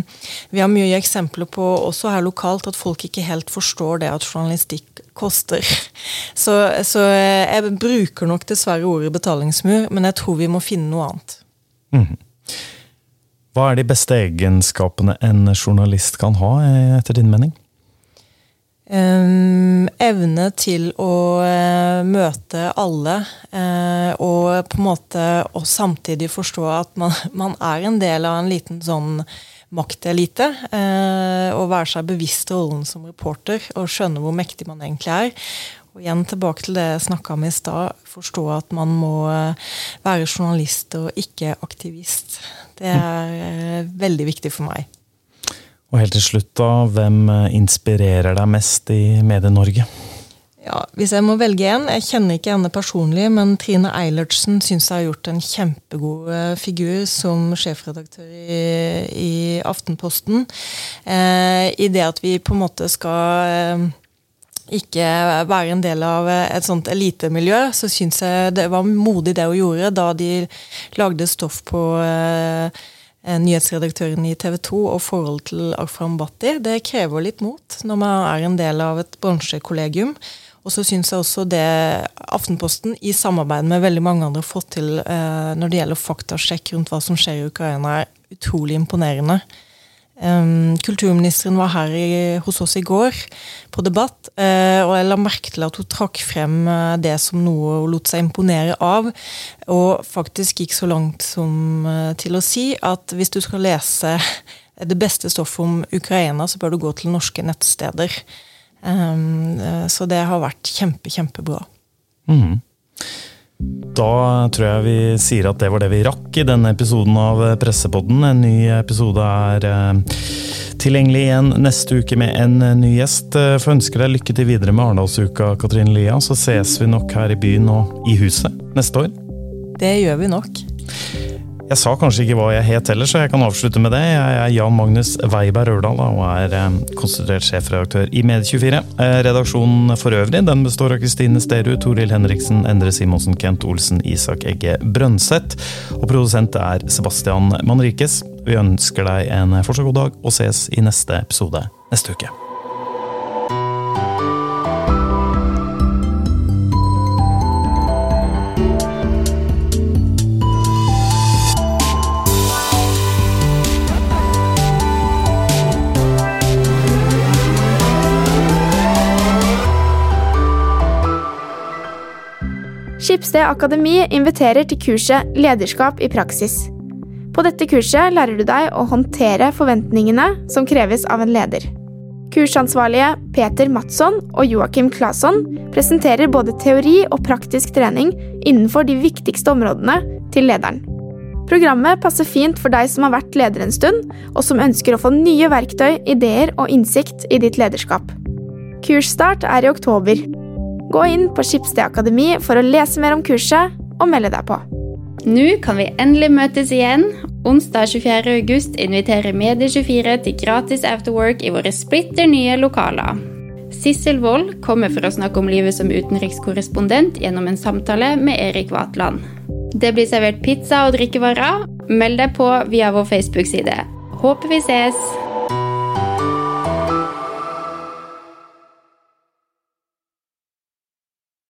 vi 0.49 0.63
har 0.63 0.71
mye 0.71 0.97
eksempler 0.97 1.45
på, 1.45 1.61
også 1.85 2.09
her 2.09 2.25
lokalt, 2.25 2.65
at 2.65 2.79
folk 2.79 3.05
ikke 3.05 3.21
helt 3.27 3.53
forstår 3.53 4.01
det 4.01 4.09
at 4.09 4.25
journalistikk 4.25 5.03
koster. 5.13 5.61
Så, 6.35 6.55
så 6.83 7.03
jeg 7.05 7.69
bruker 7.79 8.27
nok 8.27 8.47
dessverre 8.49 8.89
ordet 8.89 9.11
betalingsmur, 9.13 9.91
men 9.93 10.09
jeg 10.09 10.17
tror 10.19 10.39
vi 10.41 10.49
må 10.51 10.59
finne 10.63 10.89
noe 10.89 11.11
annet. 11.11 11.37
Mm. 11.95 12.17
Hva 13.55 13.69
er 13.71 13.79
de 13.79 13.85
beste 13.87 14.17
egenskapene 14.25 15.15
en 15.23 15.45
journalist 15.53 16.17
kan 16.19 16.35
ha, 16.41 16.51
etter 16.97 17.21
din 17.21 17.29
mening? 17.31 17.53
Evne 18.85 20.51
til 20.53 20.91
å 21.01 21.13
uh, 21.41 22.05
møte 22.05 22.67
alle, 22.77 23.15
uh, 23.49 24.11
og 24.21 24.67
på 24.69 24.77
en 24.77 24.85
måte 24.85 25.23
og 25.57 25.65
samtidig 25.65 26.29
forstå 26.29 26.65
at 26.69 26.91
man, 27.01 27.15
man, 27.41 27.55
er 27.57 27.87
en 27.89 27.97
del 28.01 28.27
av 28.29 28.43
en 28.43 28.51
liten 28.51 28.83
sånn 28.85 29.23
maktelite. 29.75 30.51
Uh, 30.69 31.57
og 31.57 31.71
være 31.73 31.95
seg 31.95 32.11
bevisst 32.11 32.53
rollen 32.53 32.85
som 32.85 33.07
reporter 33.09 33.63
og 33.73 33.89
skjønne 33.89 34.21
hvor 34.21 34.35
mektig 34.37 34.69
man 34.69 34.83
egentlig 34.85 35.15
er. 35.15 35.49
Og 35.95 36.03
igjen 36.03 36.21
tilbake 36.29 36.67
til 36.67 36.77
det 36.77 36.85
jeg 36.91 37.05
snakka 37.07 37.33
om 37.33 37.47
i 37.47 37.53
stad. 37.55 38.05
Forstå 38.11 38.43
at 38.53 38.75
man 38.75 38.91
må 38.91 39.15
være 40.03 40.27
journalist 40.27 40.93
og 40.99 41.07
ikke 41.17 41.55
aktivist. 41.63 42.37
Det 42.75 42.91
er 42.91 43.87
veldig 43.95 44.27
viktig 44.27 44.51
for 44.51 44.67
meg. 44.67 44.91
Og 45.95 46.01
helt 46.01 46.11
til 46.11 46.25
slutt, 46.25 46.49
da, 46.59 46.69
hvem 46.91 47.21
eh, 47.31 47.53
inspirerer 47.55 48.35
deg 48.35 48.49
mest 48.51 48.91
i 48.91 49.21
Medie-Norge? 49.23 49.85
Ja, 50.65 50.81
Hvis 50.97 51.13
jeg 51.13 51.23
må 51.23 51.37
velge 51.37 51.69
en 51.69 51.85
Jeg 51.87 52.03
kjenner 52.03 52.35
ikke 52.35 52.51
henne 52.51 52.71
personlig, 52.73 53.29
men 53.31 53.53
Trine 53.61 53.93
Eilertsen 53.95 54.57
syns 54.65 54.89
jeg 54.89 54.97
har 54.97 55.05
gjort 55.05 55.29
en 55.31 55.39
kjempegod 55.39 56.31
eh, 56.35 56.55
figur 56.59 57.05
som 57.07 57.53
sjefredaktør 57.55 58.27
i, 58.27 58.57
i 59.07 59.35
Aftenposten. 59.63 60.43
Eh, 61.07 61.69
I 61.79 61.87
det 61.93 62.03
at 62.03 62.19
vi 62.25 62.33
på 62.43 62.57
en 62.57 62.65
måte 62.65 62.89
skal 62.91 63.53
eh, 63.53 63.85
ikke 64.75 65.07
være 65.47 65.77
en 65.77 65.85
del 65.85 66.03
av 66.03 66.27
et 66.27 66.67
sånt 66.67 66.91
elitemiljø, 66.91 67.69
så 67.71 67.87
syns 67.87 68.19
jeg 68.25 68.51
det 68.57 68.67
var 68.73 68.83
modig 68.83 69.37
det 69.37 69.47
hun 69.47 69.61
gjorde 69.61 69.93
da 69.95 70.09
de 70.17 70.33
lagde 70.99 71.29
stoff 71.29 71.61
på 71.71 71.85
eh, 72.03 72.67
Eh, 72.67 72.85
nyhetsredaktøren 73.25 74.25
i 74.29 74.35
TV 74.37 74.57
2 74.69 74.79
og 74.93 75.01
forholdet 75.01 75.49
til 75.51 75.75
Arfram 75.81 76.17
Bhatti. 76.19 76.57
Det 76.63 76.83
krever 76.85 77.25
litt 77.25 77.41
mot 77.45 77.79
når 77.83 78.01
man 78.01 78.25
er 78.29 78.45
en 78.45 78.57
del 78.59 78.83
av 78.85 79.01
et 79.01 79.17
bransjekollegium. 79.23 80.15
Og 80.65 80.73
så 80.73 80.81
syns 80.85 81.11
jeg 81.11 81.21
også 81.21 81.45
det 81.45 81.65
Aftenposten, 82.33 82.95
i 83.05 83.13
samarbeid 83.13 83.67
med 83.69 83.83
veldig 83.83 84.01
mange 84.01 84.25
andre, 84.25 84.41
har 84.41 84.49
fått 84.49 84.71
til 84.79 84.97
eh, 85.03 85.51
når 85.57 85.71
det 85.71 85.81
gjelder 85.81 86.01
faktasjekk 86.01 86.73
rundt 86.73 86.93
hva 86.93 87.01
som 87.05 87.17
skjer 87.19 87.43
i 87.43 87.47
Ukraina, 87.51 87.99
er 88.01 88.33
utrolig 88.33 88.79
imponerende. 88.79 89.39
Kulturministeren 90.15 91.57
var 91.59 91.73
her 91.73 91.91
i, 91.91 92.09
hos 92.39 92.61
oss 92.63 92.77
i 92.79 92.83
går 92.85 93.17
på 93.75 93.83
debatt, 93.83 94.29
eh, 94.39 94.79
og 94.85 94.93
jeg 94.95 95.07
la 95.09 95.17
merke 95.19 95.51
til 95.51 95.65
at 95.67 95.75
hun 95.75 95.87
trakk 95.91 96.21
frem 96.23 96.61
eh, 96.71 96.95
det 97.03 97.17
som 97.19 97.41
noe 97.43 97.81
hun 97.81 97.91
lot 97.91 98.07
seg 98.07 98.23
imponere 98.23 98.77
av, 98.79 99.09
og 99.67 100.05
faktisk 100.07 100.63
gikk 100.63 100.77
så 100.77 100.87
langt 100.87 101.25
som 101.25 101.83
eh, 101.91 102.13
til 102.21 102.39
å 102.39 102.43
si 102.43 102.69
at 102.79 103.11
hvis 103.11 103.33
du 103.35 103.41
skal 103.43 103.65
lese 103.67 104.15
det 104.91 104.99
beste 104.99 105.31
stoffet 105.31 105.65
om 105.65 105.77
Ukraina, 105.91 106.47
så 106.47 106.63
bør 106.63 106.75
du 106.75 106.81
gå 106.85 106.95
til 106.95 107.11
norske 107.11 107.43
nettsteder. 107.43 108.11
Så 109.89 110.05
det 110.05 110.19
har 110.29 110.41
vært 110.43 110.69
kjempe, 110.69 111.09
kjempebra. 111.09 111.57
Mm. 112.29 112.59
Da 113.95 114.49
tror 114.51 114.65
jeg 114.67 114.83
vi 114.83 114.97
sier 115.21 115.47
at 115.47 115.59
det 115.61 115.69
var 115.71 115.79
det 115.83 115.87
vi 115.93 116.03
rakk 116.03 116.35
i 116.35 116.43
denne 116.47 116.73
episoden 116.75 117.15
av 117.19 117.39
Pressepodden. 117.61 118.25
En 118.27 118.41
ny 118.43 118.67
episode 118.75 119.23
er 119.23 119.67
eh, 119.69 120.17
tilgjengelig 120.83 121.21
igjen 121.23 121.53
neste 121.63 122.01
uke 122.01 122.17
med 122.19 122.35
en 122.35 122.59
ny 122.81 122.95
gjest. 122.97 123.37
Eh, 123.39 123.55
får 123.61 123.77
ønske 123.77 124.01
deg 124.01 124.11
lykke 124.17 124.35
til 124.35 124.49
videre 124.51 124.75
med 124.75 124.89
Arendalsuka, 124.89 125.53
Katrine 125.61 125.95
Lia. 125.95 126.19
Så 126.19 126.35
ses 126.39 126.75
vi 126.81 126.89
nok 126.91 127.15
her 127.15 127.31
i 127.31 127.39
byen 127.39 127.71
og 127.71 127.95
i 128.11 128.17
huset 128.19 128.51
neste 128.75 129.05
år. 129.05 129.13
Det 129.79 129.95
gjør 130.03 130.19
vi 130.23 130.31
nok. 130.35 130.65
Jeg 131.65 131.79
sa 131.81 131.95
kanskje 131.97 132.27
ikke 132.27 132.35
hva 132.37 132.51
jeg 132.53 132.65
het 132.67 132.89
heller, 132.91 133.09
så 133.09 133.23
jeg 133.23 133.31
kan 133.33 133.41
avslutte 133.41 133.81
med 133.81 133.89
det. 133.95 134.03
Jeg 134.03 134.35
er 134.37 134.51
Jan 134.53 134.75
Magnus 134.77 135.15
Weiberg 135.33 135.71
Rørdal 135.79 135.97
og 136.03 136.21
er 136.27 136.53
eh, 136.53 136.77
konstituert 136.99 137.47
sjefredaktør 137.47 138.13
i 138.13 138.21
Medie24. 138.21 138.83
Eh, 139.01 139.15
redaksjonen 139.25 139.97
for 139.97 140.13
øvrig 140.13 140.43
den 140.45 140.61
består 140.67 140.93
av 140.93 141.01
Kristine 141.01 141.41
Sterud, 141.41 141.79
Toril 141.81 142.13
Henriksen, 142.13 142.67
Endre 142.69 142.93
Simonsen, 142.93 143.33
Kent 143.41 143.65
Olsen, 143.65 144.03
Isak 144.05 144.45
Egge 144.45 144.77
Brønseth. 144.85 145.57
Og 145.97 146.05
produsent 146.05 146.53
er 146.61 146.85
Sebastian 146.85 147.49
Manrikes. 147.65 148.21
Vi 148.45 148.61
ønsker 148.61 149.09
deg 149.09 149.33
en 149.33 149.57
fortsatt 149.65 149.89
god 149.89 150.01
dag, 150.03 150.21
og 150.21 150.37
ses 150.37 150.67
i 150.69 150.85
neste 150.85 151.23
episode 151.25 151.65
neste 151.89 152.13
uke. 152.13 152.44
Skipsted 173.15 173.45
Akademi 173.47 174.01
inviterer 174.11 174.65
til 174.67 174.75
kurset 174.81 175.37
Lederskap 175.39 176.01
i 176.03 176.09
praksis. 176.11 176.65
På 177.31 177.45
dette 177.45 177.63
kurset 177.71 178.11
lærer 178.11 178.35
du 178.35 178.43
deg 178.43 178.73
å 178.75 178.83
håndtere 178.91 179.53
forventningene 179.55 180.25
som 180.51 180.67
kreves 180.67 181.05
av 181.07 181.23
en 181.23 181.31
leder. 181.31 181.63
Kursansvarlige 182.35 183.13
Peter 183.37 183.71
Matsson 183.71 184.19
og 184.33 184.51
Joakim 184.51 184.91
Claesson 184.91 185.45
presenterer 185.71 186.27
både 186.27 186.57
teori 186.59 187.05
og 187.05 187.23
praktisk 187.23 187.71
trening 187.77 188.11
innenfor 188.43 188.83
de 188.83 188.99
viktigste 188.99 189.55
områdene 189.55 190.01
til 190.35 190.51
lederen. 190.51 190.83
Programmet 191.47 192.03
passer 192.03 192.27
fint 192.27 192.59
for 192.59 192.73
deg 192.73 192.91
som 192.91 193.07
har 193.07 193.15
vært 193.15 193.39
leder 193.39 193.63
en 193.63 193.71
stund, 193.71 194.09
og 194.35 194.43
som 194.43 194.59
ønsker 194.59 194.97
å 194.97 194.99
få 194.99 195.15
nye 195.15 195.47
verktøy, 195.55 196.01
ideer 196.03 196.51
og 196.57 196.67
innsikt 196.67 197.29
i 197.31 197.39
ditt 197.39 197.55
lederskap. 197.61 198.11
Kursstart 198.83 199.47
er 199.47 199.63
i 199.63 199.71
oktober. 199.71 200.19
Gå 200.95 201.03
inn 201.11 201.25
på 201.35 201.43
Skipsted 201.43 201.83
Akademi 201.83 202.29
for 202.39 202.55
å 202.55 202.63
lese 202.63 203.01
mer 203.03 203.17
om 203.17 203.23
kurset 203.25 203.73
og 203.99 204.07
melde 204.07 204.29
deg 204.31 204.45
på. 204.47 204.55
Nå 205.27 205.47
kan 205.65 205.75
vi 205.81 205.89
endelig 205.99 206.29
møtes 206.31 206.71
igjen. 206.71 207.03
Onsdag 207.45 207.89
24. 207.91 208.35
august 208.39 208.77
inviterer 208.79 209.35
Medie24 209.35 210.13
til 210.23 210.37
gratis 210.39 210.85
afterwork 210.87 211.43
i 211.43 211.51
våre 211.51 211.73
splitter 211.75 212.29
nye 212.31 212.55
lokaler. 212.61 213.19
Sissel 213.75 214.21
Wold 214.23 214.61
kommer 214.63 214.93
for 214.93 215.03
å 215.03 215.11
snakke 215.11 215.41
om 215.41 215.51
livet 215.51 215.75
som 215.75 215.91
utenrikskorrespondent 215.91 217.19
gjennom 217.19 217.51
en 217.51 217.59
samtale 217.59 218.13
med 218.15 218.39
Erik 218.39 218.71
Vatland. 218.71 219.19
Det 219.75 219.91
blir 219.97 220.07
servert 220.07 220.39
pizza 220.45 220.85
og 220.87 220.95
drikkevarer. 220.95 221.67
Meld 221.91 222.23
deg 222.23 222.39
på 222.39 222.47
via 222.71 222.95
vår 222.95 223.11
Facebook-side. 223.11 223.81
Håper 224.23 224.55
vi 224.55 224.63
ses! 224.63 225.24